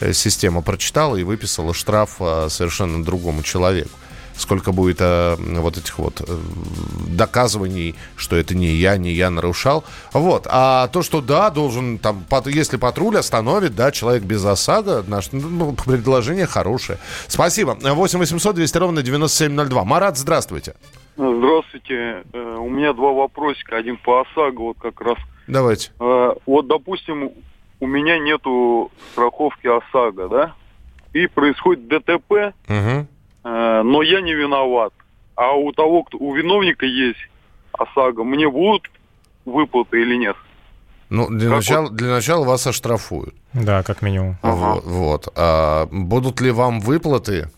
э, 0.00 0.14
система 0.14 0.62
прочитала 0.62 1.16
и 1.16 1.24
выписала 1.24 1.74
штраф 1.74 2.16
э, 2.20 2.46
совершенно 2.48 3.04
другому 3.04 3.42
человеку 3.42 3.99
сколько 4.40 4.72
будет 4.72 4.98
э, 5.00 5.36
вот 5.38 5.76
этих 5.76 5.98
вот 5.98 6.20
э, 6.20 6.38
доказываний, 7.08 7.94
что 8.16 8.36
это 8.36 8.54
не 8.54 8.68
я, 8.68 8.96
не 8.96 9.12
я 9.12 9.30
нарушал. 9.30 9.84
Вот. 10.12 10.46
А 10.48 10.88
то, 10.88 11.02
что 11.02 11.20
да, 11.20 11.50
должен 11.50 11.98
там, 11.98 12.24
если 12.46 12.76
патруль 12.76 13.18
остановит, 13.18 13.74
да, 13.74 13.92
человек 13.92 14.22
без 14.22 14.44
ОСАГО, 14.44 15.04
наше 15.06 15.30
ну, 15.36 15.72
предложение 15.72 16.46
хорошее. 16.46 16.98
Спасибо. 17.28 17.76
8 17.80 18.18
800 18.18 18.54
200 18.54 18.78
ровно 18.78 19.02
9702. 19.02 19.84
Марат, 19.84 20.16
здравствуйте. 20.16 20.74
Здравствуйте. 21.16 22.24
Э, 22.32 22.56
у 22.58 22.68
меня 22.70 22.92
два 22.92 23.12
вопросика. 23.12 23.76
Один 23.76 23.96
по 23.98 24.22
ОСАГО, 24.22 24.60
вот 24.60 24.78
как 24.80 25.00
раз. 25.00 25.18
Давайте. 25.46 25.90
Э, 26.00 26.32
вот, 26.46 26.66
допустим, 26.66 27.30
у 27.80 27.86
меня 27.86 28.18
нету 28.18 28.90
страховки 29.12 29.66
ОСАГО, 29.66 30.28
да? 30.28 30.54
И 31.12 31.26
происходит 31.26 31.88
ДТП. 31.88 32.54
Угу. 32.68 33.06
Э, 33.44 33.82
но 33.82 34.02
я 34.02 34.20
не 34.20 34.34
виноват. 34.34 34.92
А 35.34 35.52
у 35.52 35.72
того, 35.72 36.02
кто 36.02 36.18
у 36.18 36.34
виновника 36.34 36.86
есть 36.86 37.18
ОСАГО, 37.72 38.24
мне 38.24 38.48
будут 38.48 38.90
выплаты 39.44 40.02
или 40.02 40.16
нет? 40.16 40.36
Ну, 41.08 41.28
для, 41.28 41.50
начала, 41.50 41.82
вот? 41.82 41.96
для 41.96 42.08
начала 42.08 42.44
вас 42.44 42.66
оштрафуют. 42.66 43.34
Да, 43.52 43.82
как 43.82 44.02
минимум. 44.02 44.36
Ага. 44.42 44.54
Вот. 44.54 44.84
вот. 44.84 45.28
А 45.34 45.88
будут 45.90 46.40
ли 46.40 46.50
вам 46.50 46.80
выплаты? 46.80 47.50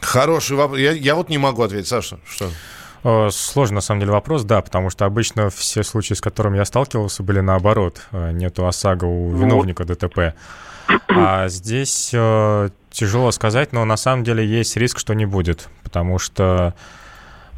Хороший 0.00 0.56
вопрос. 0.56 0.78
Я, 0.78 0.92
я 0.92 1.14
вот 1.14 1.28
не 1.28 1.38
могу 1.38 1.62
ответить. 1.62 1.88
Саша, 1.88 2.18
что? 2.28 2.48
Э, 3.08 3.28
сложный, 3.30 3.76
на 3.76 3.80
самом 3.82 4.00
деле, 4.00 4.10
вопрос, 4.10 4.42
да, 4.42 4.60
потому 4.60 4.90
что 4.90 5.04
обычно 5.04 5.48
все 5.48 5.84
случаи, 5.84 6.14
с 6.14 6.20
которыми 6.20 6.56
я 6.56 6.64
сталкивался, 6.64 7.22
были 7.22 7.38
наоборот. 7.38 8.02
Э, 8.10 8.32
нету 8.32 8.66
ОСАГО 8.66 9.04
у 9.04 9.30
виновника 9.30 9.84
вот. 9.84 9.96
ДТП. 9.96 10.34
А 11.08 11.46
здесь 11.48 12.10
э, 12.12 12.68
тяжело 12.90 13.30
сказать, 13.30 13.72
но 13.72 13.84
на 13.84 13.96
самом 13.96 14.24
деле 14.24 14.44
есть 14.44 14.76
риск, 14.76 14.98
что 14.98 15.14
не 15.14 15.24
будет, 15.24 15.68
потому 15.84 16.18
что 16.18 16.74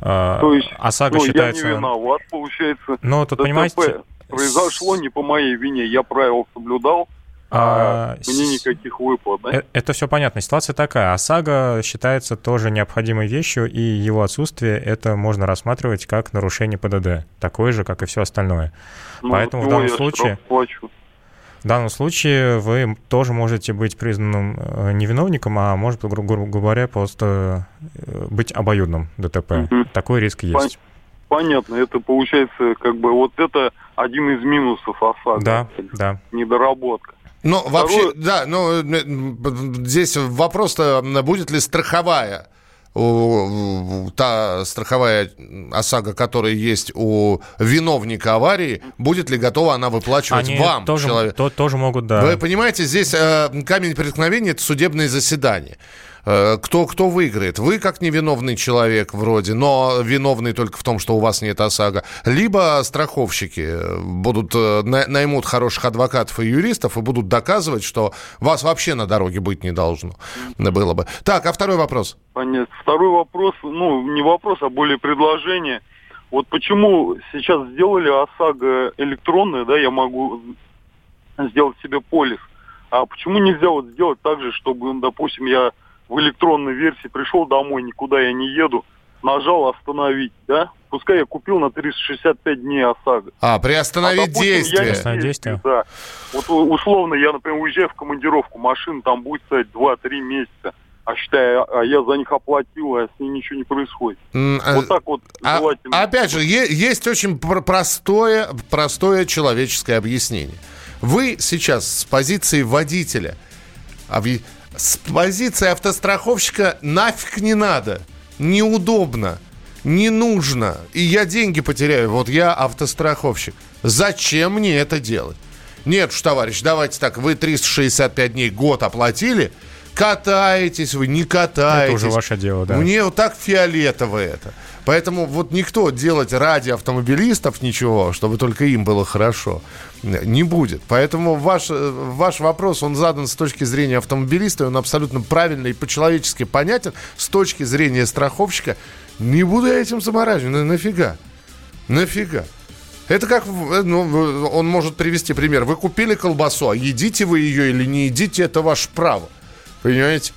То 0.00 0.52
есть, 0.52 0.68
ОСАГО 0.78 1.16
ну, 1.16 1.24
считается... 1.24 1.66
я 1.66 1.72
не 1.72 1.78
виноват, 1.78 2.20
получается. 2.30 2.98
Ну, 3.00 3.24
тут, 3.24 3.38
ДТП 3.38 3.44
понимаете... 3.44 4.02
Произошло 4.28 4.96
не 4.96 5.08
по 5.08 5.22
моей 5.22 5.56
вине, 5.56 5.86
я 5.86 6.02
правила 6.02 6.44
соблюдал, 6.52 7.08
а, 7.50 8.12
а 8.14 8.30
мне 8.30 8.54
никаких 8.54 9.00
выплат, 9.00 9.40
да? 9.42 9.50
Э, 9.52 9.62
это 9.72 9.92
все 9.92 10.06
понятно. 10.06 10.40
Ситуация 10.40 10.74
такая. 10.74 11.14
ОСАГО 11.14 11.80
считается 11.82 12.36
тоже 12.36 12.70
необходимой 12.70 13.26
вещью, 13.26 13.70
и 13.70 13.80
его 13.80 14.22
отсутствие 14.22 14.78
это 14.78 15.16
можно 15.16 15.46
рассматривать 15.46 16.06
как 16.06 16.32
нарушение 16.34 16.78
ПДД. 16.78 17.26
Такое 17.40 17.72
же, 17.72 17.84
как 17.84 18.02
и 18.02 18.06
все 18.06 18.22
остальное. 18.22 18.72
Ну, 19.22 19.30
Поэтому 19.30 19.62
в 19.64 19.68
данном 19.68 19.88
случае... 19.88 20.38
Плачу. 20.48 20.90
В 21.62 21.66
данном 21.66 21.88
случае 21.88 22.60
вы 22.60 22.96
тоже 23.08 23.32
можете 23.32 23.72
быть 23.72 23.98
признанным 23.98 24.56
э, 24.58 24.92
невиновником, 24.92 25.58
а 25.58 25.74
может, 25.74 26.04
грубо 26.04 26.46
говоря, 26.46 26.86
просто 26.86 27.66
э, 27.96 28.26
быть 28.30 28.52
обоюдным 28.52 29.08
ДТП. 29.16 29.52
Угу. 29.52 29.84
Такой 29.92 30.20
риск 30.20 30.44
есть. 30.44 30.78
Понятно, 31.28 31.74
это 31.74 32.00
получается 32.00 32.74
как 32.80 32.96
бы 32.96 33.12
вот 33.12 33.32
это 33.38 33.72
один 33.96 34.30
из 34.30 34.44
минусов 34.44 35.02
ОСАГО. 35.02 35.44
Да, 35.44 35.68
да. 35.92 36.20
Недоработка. 36.32 37.12
Ну, 37.42 37.68
вообще, 37.68 38.12
да, 38.14 38.46
но 38.46 38.80
э, 38.80 38.82
здесь 39.84 40.16
вопрос-то, 40.16 41.02
будет 41.22 41.50
ли 41.50 41.60
страховая 41.60 42.48
та 44.16 44.64
страховая 44.64 45.30
ОСАГО, 45.70 46.14
которая 46.14 46.52
есть 46.52 46.90
у 46.94 47.40
виновника 47.58 48.34
аварии, 48.34 48.82
будет 48.96 49.30
ли 49.30 49.36
готова 49.36 49.74
она 49.74 49.88
выплачивать 49.88 50.48
Они 50.48 50.58
вам, 50.58 50.84
тоже, 50.84 51.06
человек? 51.06 51.36
То, 51.36 51.50
тоже 51.50 51.76
могут, 51.76 52.06
да. 52.06 52.22
Вы 52.22 52.36
понимаете, 52.36 52.84
здесь 52.84 53.14
э, 53.14 53.50
камень 53.64 53.94
преткновения– 53.94 54.50
это 54.52 54.62
судебное 54.62 55.08
заседание. 55.08 55.76
Э, 56.30 56.58
кто, 56.58 56.84
кто 56.84 57.08
выиграет? 57.08 57.58
Вы 57.58 57.78
как 57.78 58.02
невиновный 58.02 58.54
человек 58.54 59.14
вроде, 59.14 59.54
но 59.54 60.02
виновный 60.02 60.52
только 60.52 60.76
в 60.76 60.84
том, 60.84 60.98
что 60.98 61.16
у 61.16 61.20
вас 61.20 61.40
нет 61.40 61.58
ОСАГО. 61.58 62.04
Либо 62.26 62.80
страховщики 62.82 63.64
э, 63.66 63.98
будут, 63.98 64.54
э, 64.54 64.82
наймут 64.82 65.46
хороших 65.46 65.86
адвокатов 65.86 66.38
и 66.40 66.46
юристов 66.46 66.98
и 66.98 67.00
будут 67.00 67.28
доказывать, 67.28 67.82
что 67.82 68.12
вас 68.40 68.62
вообще 68.62 68.94
на 68.94 69.06
дороге 69.06 69.40
быть 69.40 69.64
не 69.64 69.72
должно 69.72 70.12
было 70.58 70.92
бы. 70.92 71.06
Так, 71.24 71.46
а 71.46 71.52
второй 71.52 71.78
вопрос? 71.78 72.18
Понятно. 72.34 72.76
Второй 72.82 73.08
вопрос, 73.08 73.54
ну, 73.62 74.02
не 74.12 74.20
вопрос, 74.20 74.58
а 74.60 74.68
более 74.68 74.98
предложение. 74.98 75.80
Вот 76.30 76.46
почему 76.48 77.16
сейчас 77.32 77.66
сделали 77.68 78.10
ОСАГО 78.10 78.92
электронное, 78.98 79.64
да, 79.64 79.78
я 79.78 79.90
могу 79.90 80.42
сделать 81.38 81.76
себе 81.82 82.00
полис, 82.02 82.40
а 82.90 83.06
почему 83.06 83.38
нельзя 83.38 83.70
вот 83.70 83.86
сделать 83.86 84.20
так 84.20 84.42
же, 84.42 84.52
чтобы, 84.52 84.92
допустим, 85.00 85.46
я 85.46 85.72
в 86.08 86.18
электронной 86.20 86.74
версии, 86.74 87.08
пришел 87.08 87.46
домой, 87.46 87.82
никуда 87.82 88.20
я 88.20 88.32
не 88.32 88.48
еду, 88.48 88.84
нажал 89.22 89.68
остановить, 89.68 90.32
да? 90.46 90.70
Пускай 90.90 91.18
я 91.18 91.26
купил 91.26 91.58
на 91.58 91.70
365 91.70 92.62
дней 92.62 92.84
ОСАГО. 92.84 93.32
А, 93.40 93.58
приостановить 93.58 94.22
а, 94.22 94.26
допустим, 94.26 94.54
действие. 94.54 94.94
Я 95.04 95.14
не 95.14 95.20
действие. 95.20 95.60
Да. 95.62 95.84
Вот 96.32 96.48
условно 96.48 97.14
я, 97.14 97.32
например, 97.32 97.60
уезжаю 97.60 97.88
в 97.90 97.94
командировку, 97.94 98.58
машина 98.58 99.02
там 99.02 99.22
будет 99.22 99.42
стоять 99.46 99.66
2-3 99.68 100.20
месяца. 100.20 100.74
А 101.04 101.14
считай, 101.16 101.56
а 101.56 101.82
я 101.84 102.02
за 102.02 102.18
них 102.18 102.30
оплатил, 102.30 102.96
а 102.96 103.06
с 103.06 103.20
ней 103.20 103.30
ничего 103.30 103.58
не 103.58 103.64
происходит. 103.64 104.18
Mm, 104.34 104.60
вот 104.74 104.88
так 104.88 105.02
вот 105.06 105.22
а, 105.42 105.56
желательно. 105.56 106.02
Опять 106.02 106.30
же, 106.30 106.40
есть 106.42 107.06
очень 107.06 107.38
простое, 107.38 108.48
простое 108.68 109.24
человеческое 109.24 109.96
объяснение. 109.96 110.58
Вы 111.00 111.36
сейчас 111.38 112.00
с 112.00 112.04
позиции 112.04 112.60
водителя 112.60 113.36
с 114.78 114.96
позиции 114.96 115.68
автостраховщика 115.68 116.78
нафиг 116.82 117.38
не 117.38 117.54
надо. 117.54 118.00
Неудобно. 118.38 119.40
Не 119.82 120.08
нужно. 120.08 120.78
И 120.92 121.02
я 121.02 121.24
деньги 121.24 121.60
потеряю. 121.60 122.10
Вот 122.10 122.28
я 122.28 122.54
автостраховщик. 122.54 123.54
Зачем 123.82 124.54
мне 124.54 124.76
это 124.76 125.00
делать? 125.00 125.36
Нет 125.84 126.10
уж, 126.10 126.22
товарищ, 126.22 126.62
давайте 126.62 127.00
так. 127.00 127.18
Вы 127.18 127.34
365 127.34 128.32
дней 128.32 128.50
год 128.50 128.84
оплатили. 128.84 129.52
Катаетесь 129.98 130.94
вы, 130.94 131.08
не 131.08 131.24
катаетесь. 131.24 131.96
Это 131.96 132.06
уже 132.06 132.14
ваше 132.14 132.36
дело, 132.36 132.64
да. 132.64 132.76
Мне 132.76 133.02
вот 133.02 133.16
так 133.16 133.34
фиолетово 133.36 134.18
это. 134.18 134.54
Поэтому 134.84 135.26
вот 135.26 135.50
никто 135.50 135.90
делать 135.90 136.32
ради 136.32 136.70
автомобилистов 136.70 137.62
ничего, 137.62 138.12
чтобы 138.12 138.38
только 138.38 138.64
им 138.64 138.84
было 138.84 139.04
хорошо, 139.04 139.60
не 140.04 140.44
будет. 140.44 140.82
Поэтому 140.86 141.34
ваш, 141.34 141.70
ваш 141.70 142.38
вопрос, 142.38 142.84
он 142.84 142.94
задан 142.94 143.26
с 143.26 143.34
точки 143.34 143.64
зрения 143.64 143.98
автомобилиста, 143.98 144.68
он 144.68 144.76
абсолютно 144.76 145.20
правильный 145.20 145.70
и 145.70 145.72
по-человечески 145.72 146.44
понятен. 146.44 146.92
С 147.16 147.28
точки 147.28 147.64
зрения 147.64 148.06
страховщика, 148.06 148.76
не 149.18 149.42
буду 149.42 149.66
я 149.66 149.80
этим 149.80 150.00
замораживать. 150.00 150.54
На, 150.54 150.64
нафига? 150.64 151.16
Нафига? 151.88 152.44
Это 153.08 153.26
как, 153.26 153.46
ну, 153.46 154.48
он 154.52 154.68
может 154.68 154.94
привести 154.94 155.32
пример. 155.32 155.64
Вы 155.64 155.74
купили 155.74 156.14
колбасу, 156.14 156.70
а 156.70 156.76
едите 156.76 157.24
вы 157.24 157.40
ее 157.40 157.70
или 157.70 157.84
не 157.84 158.06
едите, 158.06 158.44
это 158.44 158.62
ваше 158.62 158.88
право. 158.94 159.28
Понимаете? 159.82 160.32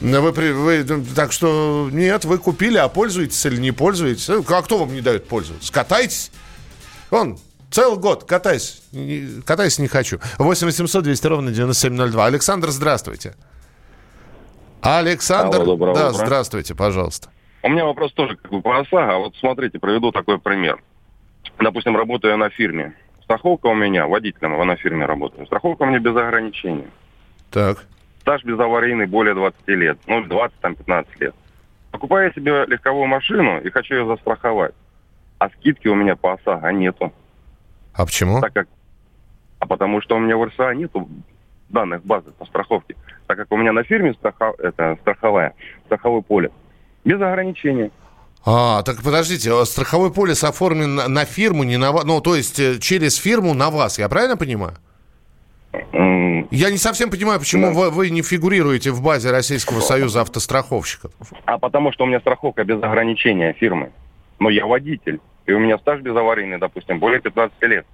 Вы, 0.00 0.30
вы, 0.30 0.84
так 1.14 1.32
что 1.32 1.88
нет, 1.90 2.24
вы 2.26 2.38
купили, 2.38 2.76
а 2.76 2.88
пользуетесь 2.88 3.44
или 3.46 3.56
не 3.56 3.72
пользуетесь? 3.72 4.28
А 4.28 4.62
кто 4.62 4.78
вам 4.78 4.92
не 4.92 5.00
дает 5.00 5.26
пользоваться? 5.26 5.72
Катайтесь. 5.72 6.30
Он 7.10 7.38
целый 7.70 7.98
год 7.98 8.24
катайся. 8.24 8.82
Катайся 9.46 9.80
не 9.80 9.88
хочу. 9.88 10.18
8 10.38 10.66
800 10.66 11.02
200 11.02 11.26
ровно 11.26 11.50
9702. 11.50 12.26
Александр, 12.26 12.70
здравствуйте. 12.70 13.34
Александр, 14.82 15.60
Алло, 15.62 15.76
да, 15.76 16.10
утра. 16.10 16.12
здравствуйте, 16.12 16.74
пожалуйста. 16.74 17.28
У 17.62 17.68
меня 17.68 17.84
вопрос 17.86 18.12
тоже 18.12 18.36
как 18.36 18.50
бы 18.52 18.60
по 18.60 18.78
ОСАГО. 18.78 19.18
Вот 19.18 19.34
смотрите, 19.36 19.78
приведу 19.78 20.12
такой 20.12 20.38
пример. 20.38 20.80
Допустим, 21.58 21.96
работаю 21.96 22.32
я 22.32 22.36
на 22.36 22.50
фирме. 22.50 22.94
Страховка 23.24 23.66
у 23.66 23.74
меня, 23.74 24.06
водителем 24.06 24.56
я 24.56 24.64
на 24.64 24.76
фирме 24.76 25.06
работаю. 25.06 25.46
Страховка 25.46 25.82
у 25.82 25.86
меня 25.86 25.98
без 25.98 26.14
ограничений. 26.14 26.86
Так. 27.50 27.86
Стаж 28.26 28.42
безаварийный 28.42 29.06
более 29.06 29.34
20 29.34 29.68
лет, 29.68 29.98
ну, 30.08 30.24
20, 30.24 30.60
там, 30.60 30.74
15 30.74 31.20
лет. 31.20 31.34
Покупаю 31.92 32.32
себе 32.34 32.64
легковую 32.66 33.06
машину 33.06 33.60
и 33.60 33.70
хочу 33.70 33.94
ее 33.94 34.06
застраховать. 34.06 34.74
А 35.38 35.48
скидки 35.50 35.86
у 35.86 35.94
меня 35.94 36.16
по 36.16 36.32
ОСАГО 36.32 36.72
нету. 36.72 37.12
А 37.94 38.04
почему? 38.04 38.40
Так 38.40 38.52
как... 38.52 38.66
А 39.60 39.66
потому 39.66 40.02
что 40.02 40.16
у 40.16 40.18
меня 40.18 40.36
в 40.36 40.44
РСА 40.44 40.74
нету 40.74 41.08
данных 41.68 42.04
базы 42.04 42.32
по 42.32 42.44
страховке. 42.46 42.96
Так 43.28 43.36
как 43.36 43.52
у 43.52 43.56
меня 43.56 43.72
на 43.72 43.84
фирме 43.84 44.12
страхов... 44.14 44.58
это, 44.58 44.98
страховая, 45.02 45.54
страховое 45.84 46.22
поле. 46.22 46.50
Без 47.04 47.20
ограничений. 47.20 47.92
А, 48.44 48.82
так 48.82 49.02
подождите, 49.02 49.52
а 49.52 49.64
страховой 49.64 50.12
полис 50.12 50.42
оформлен 50.42 50.96
на, 50.96 51.08
на 51.08 51.24
фирму, 51.24 51.62
не 51.62 51.76
на 51.76 51.92
вас, 51.92 52.04
ну, 52.04 52.20
то 52.20 52.34
есть 52.34 52.58
э, 52.58 52.78
через 52.80 53.16
фирму 53.16 53.54
на 53.54 53.70
вас, 53.70 53.98
я 53.98 54.08
правильно 54.08 54.36
понимаю? 54.36 54.74
Я 56.50 56.70
не 56.70 56.78
совсем 56.78 57.10
понимаю, 57.10 57.38
почему 57.38 57.68
да. 57.68 57.72
вы, 57.72 57.90
вы 57.90 58.10
не 58.10 58.22
фигурируете 58.22 58.90
в 58.90 59.02
базе 59.02 59.30
Российского 59.30 59.80
Союза 59.80 60.22
автостраховщиков. 60.22 61.10
А 61.44 61.58
потому 61.58 61.92
что 61.92 62.04
у 62.04 62.06
меня 62.06 62.20
страховка 62.20 62.64
без 62.64 62.82
ограничения 62.82 63.52
фирмы. 63.52 63.90
Но 64.38 64.50
я 64.50 64.66
водитель, 64.66 65.20
и 65.46 65.52
у 65.52 65.58
меня 65.58 65.78
стаж 65.78 66.00
безаварийный, 66.00 66.58
допустим, 66.58 66.98
более 66.98 67.20
15 67.20 67.62
лет. 67.62 67.86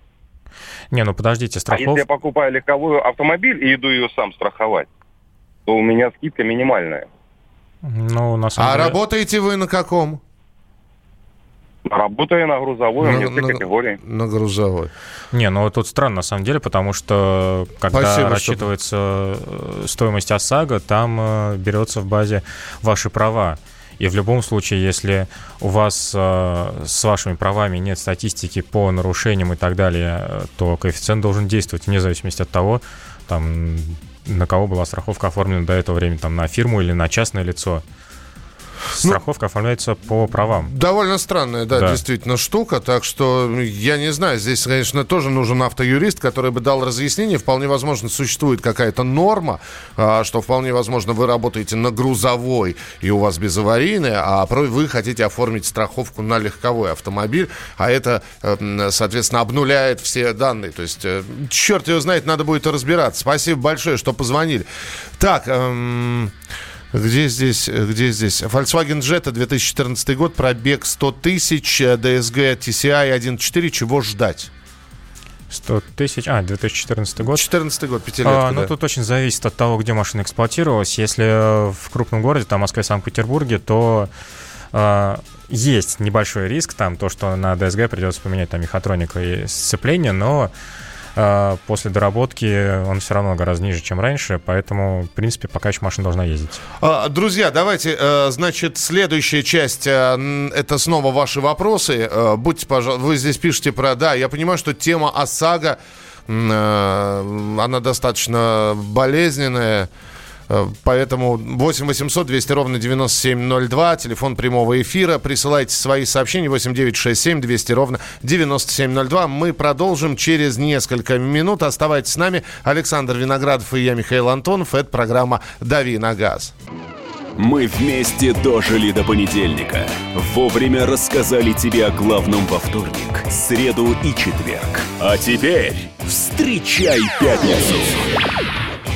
Не, 0.90 1.04
ну 1.04 1.14
подождите, 1.14 1.60
страховка... 1.60 1.90
А 1.90 1.92
если 1.92 2.00
я 2.00 2.06
покупаю 2.06 2.52
легковую 2.52 3.06
автомобиль 3.06 3.64
и 3.64 3.74
иду 3.74 3.88
ее 3.88 4.08
сам 4.14 4.32
страховать, 4.32 4.88
то 5.64 5.76
у 5.76 5.82
меня 5.82 6.10
скидка 6.16 6.44
минимальная. 6.44 7.08
Ну, 7.80 8.36
на 8.36 8.50
самом 8.50 8.70
а 8.70 8.72
деле... 8.74 8.84
работаете 8.84 9.40
вы 9.40 9.56
на 9.56 9.66
каком? 9.66 10.20
Работаю 11.90 12.46
на 12.46 12.60
грузовой, 12.60 13.10
на, 13.10 13.14
у 13.14 13.18
меня 13.18 13.30
все 13.30 13.40
на, 13.40 13.48
категории. 13.48 14.00
На 14.04 14.26
грузовой. 14.28 14.90
Не, 15.32 15.50
ну 15.50 15.68
тут 15.70 15.88
странно 15.88 16.16
на 16.16 16.22
самом 16.22 16.44
деле, 16.44 16.60
потому 16.60 16.92
что 16.92 17.66
когда 17.80 18.02
Спасибо, 18.02 18.30
рассчитывается 18.30 18.86
что... 18.86 19.82
Э, 19.82 19.84
стоимость 19.86 20.30
ОСАГО, 20.30 20.78
там 20.80 21.18
э, 21.20 21.56
берется 21.56 22.00
в 22.00 22.06
базе 22.06 22.42
ваши 22.82 23.10
права. 23.10 23.58
И 23.98 24.08
в 24.08 24.14
любом 24.14 24.42
случае, 24.42 24.82
если 24.82 25.28
у 25.60 25.68
вас 25.68 26.12
э, 26.14 26.84
с 26.86 27.04
вашими 27.04 27.34
правами 27.34 27.78
нет 27.78 27.98
статистики 27.98 28.60
по 28.60 28.90
нарушениям 28.90 29.52
и 29.52 29.56
так 29.56 29.76
далее, 29.76 30.42
то 30.56 30.76
коэффициент 30.76 31.20
должен 31.20 31.48
действовать 31.48 31.86
вне 31.86 32.00
зависимости 32.00 32.42
от 32.42 32.50
того, 32.50 32.80
там, 33.28 33.76
на 34.26 34.46
кого 34.46 34.66
была 34.66 34.84
страховка 34.86 35.28
оформлена 35.28 35.66
до 35.66 35.72
этого 35.72 35.96
времени, 35.96 36.18
там, 36.18 36.36
на 36.36 36.46
фирму 36.46 36.80
или 36.80 36.92
на 36.92 37.08
частное 37.08 37.42
лицо. 37.42 37.82
Ну, 39.04 39.10
Страховка 39.10 39.44
ну, 39.44 39.46
оформляется 39.46 39.94
по 39.94 40.26
правам. 40.26 40.70
Довольно 40.76 41.18
странная, 41.18 41.64
да, 41.64 41.80
да, 41.80 41.90
действительно, 41.90 42.36
штука. 42.36 42.80
Так 42.80 43.04
что, 43.04 43.50
я 43.60 43.96
не 43.96 44.12
знаю, 44.12 44.38
здесь, 44.38 44.64
конечно, 44.64 45.04
тоже 45.04 45.30
нужен 45.30 45.62
автоюрист, 45.62 46.20
который 46.20 46.50
бы 46.50 46.60
дал 46.60 46.84
разъяснение. 46.84 47.38
Вполне 47.38 47.68
возможно, 47.68 48.08
существует 48.08 48.60
какая-то 48.60 49.02
норма, 49.02 49.60
а, 49.96 50.24
что 50.24 50.40
вполне 50.40 50.72
возможно 50.72 51.12
вы 51.12 51.26
работаете 51.26 51.76
на 51.76 51.90
грузовой 51.90 52.76
и 53.00 53.10
у 53.10 53.18
вас 53.18 53.38
безаварийная, 53.38 54.22
а 54.24 54.46
вы 54.46 54.88
хотите 54.88 55.24
оформить 55.24 55.66
страховку 55.66 56.22
на 56.22 56.38
легковой 56.38 56.92
автомобиль, 56.92 57.48
а 57.76 57.90
это, 57.90 58.22
э, 58.42 58.88
соответственно, 58.90 59.40
обнуляет 59.40 60.00
все 60.00 60.32
данные. 60.32 60.72
То 60.72 60.82
есть, 60.82 61.04
э, 61.04 61.22
черт 61.50 61.88
его 61.88 62.00
знает, 62.00 62.26
надо 62.26 62.44
будет 62.44 62.66
разбираться. 62.66 63.20
Спасибо 63.20 63.60
большое, 63.60 63.96
что 63.96 64.12
позвонили. 64.12 64.66
Так, 65.18 65.44
эм... 65.46 66.30
Где 66.92 67.28
здесь, 67.28 67.68
где 67.68 68.10
здесь? 68.10 68.42
Volkswagen 68.42 69.00
Jetta 69.00 69.30
2014 69.30 70.16
год, 70.16 70.34
пробег 70.34 70.84
100 70.84 71.12
тысяч, 71.12 71.80
DSG 71.80 72.58
TCI 72.58 73.16
1.4, 73.18 73.70
чего 73.70 74.02
ждать? 74.02 74.50
100 75.48 75.82
тысяч, 75.96 76.28
а, 76.28 76.42
2014 76.42 77.18
год. 77.18 77.36
2014 77.36 77.88
год, 77.88 78.02
пятилетка, 78.04 78.48
а, 78.48 78.52
Ну, 78.52 78.62
да. 78.62 78.66
тут 78.66 78.84
очень 78.84 79.04
зависит 79.04 79.44
от 79.46 79.54
того, 79.54 79.78
где 79.78 79.92
машина 79.94 80.22
эксплуатировалась. 80.22 80.98
Если 80.98 81.70
в 81.72 81.90
крупном 81.90 82.20
городе, 82.20 82.44
там, 82.44 82.60
Москве, 82.60 82.82
Санкт-Петербурге, 82.82 83.58
то 83.58 84.08
э, 84.72 85.16
есть 85.48 86.00
небольшой 86.00 86.48
риск, 86.48 86.74
там, 86.74 86.96
то, 86.96 87.08
что 87.08 87.36
на 87.36 87.54
DSG 87.54 87.88
придется 87.88 88.20
поменять 88.20 88.50
там 88.50 88.60
мехатроника 88.60 89.22
и 89.22 89.46
сцепление, 89.46 90.12
но 90.12 90.44
а, 90.44 90.50
после 91.14 91.90
доработки 91.90 92.82
он 92.86 93.00
все 93.00 93.14
равно 93.14 93.34
гораздо 93.34 93.64
ниже, 93.66 93.82
чем 93.82 94.00
раньше, 94.00 94.40
поэтому, 94.44 95.02
в 95.02 95.10
принципе, 95.10 95.48
пока 95.48 95.68
еще 95.68 95.80
машина 95.82 96.04
должна 96.04 96.24
ездить. 96.24 96.60
А, 96.80 97.08
друзья, 97.08 97.50
давайте, 97.50 97.96
э, 97.98 98.30
значит, 98.30 98.78
следующая 98.78 99.42
часть, 99.42 99.86
э, 99.86 100.50
это 100.54 100.78
снова 100.78 101.12
ваши 101.12 101.40
вопросы. 101.40 102.08
Э, 102.10 102.36
будьте, 102.36 102.66
пожалуйста, 102.66 103.04
вы 103.04 103.16
здесь 103.16 103.36
пишете 103.36 103.72
про, 103.72 103.94
да, 103.94 104.14
я 104.14 104.28
понимаю, 104.28 104.58
что 104.58 104.72
тема 104.72 105.10
ОСАГО, 105.10 105.78
она 106.28 107.80
достаточно 107.80 108.74
болезненная, 108.76 109.88
поэтому 110.84 111.36
8 111.36 111.86
800 111.86 112.26
200 112.26 112.52
ровно 112.52 112.78
9702, 112.78 113.96
телефон 113.96 114.36
прямого 114.36 114.80
эфира. 114.80 115.18
Присылайте 115.18 115.74
свои 115.74 116.04
сообщения 116.04 116.48
8 116.48 116.74
9 116.74 116.96
6 116.96 117.20
7 117.20 117.40
200 117.40 117.72
ровно 117.72 118.00
9702. 118.22 119.28
Мы 119.28 119.52
продолжим 119.52 120.16
через 120.16 120.58
несколько 120.58 121.18
минут. 121.18 121.62
Оставайтесь 121.62 122.12
с 122.12 122.16
нами. 122.16 122.42
Александр 122.64 123.16
Виноградов 123.16 123.72
и 123.74 123.80
я, 123.80 123.94
Михаил 123.94 124.28
Антонов. 124.28 124.74
Это 124.74 124.90
программа 124.90 125.40
«Дави 125.60 125.98
на 125.98 126.14
газ». 126.14 126.54
Мы 127.38 127.66
вместе 127.66 128.34
дожили 128.34 128.92
до 128.92 129.04
понедельника. 129.04 129.86
Вовремя 130.34 130.84
рассказали 130.84 131.52
тебе 131.52 131.86
о 131.86 131.90
главном 131.90 132.44
во 132.46 132.58
вторник, 132.58 133.24
среду 133.30 133.96
и 134.04 134.08
четверг. 134.10 134.80
А 135.00 135.16
теперь 135.16 135.74
встречай 136.06 137.00
пятницу! 137.18 138.61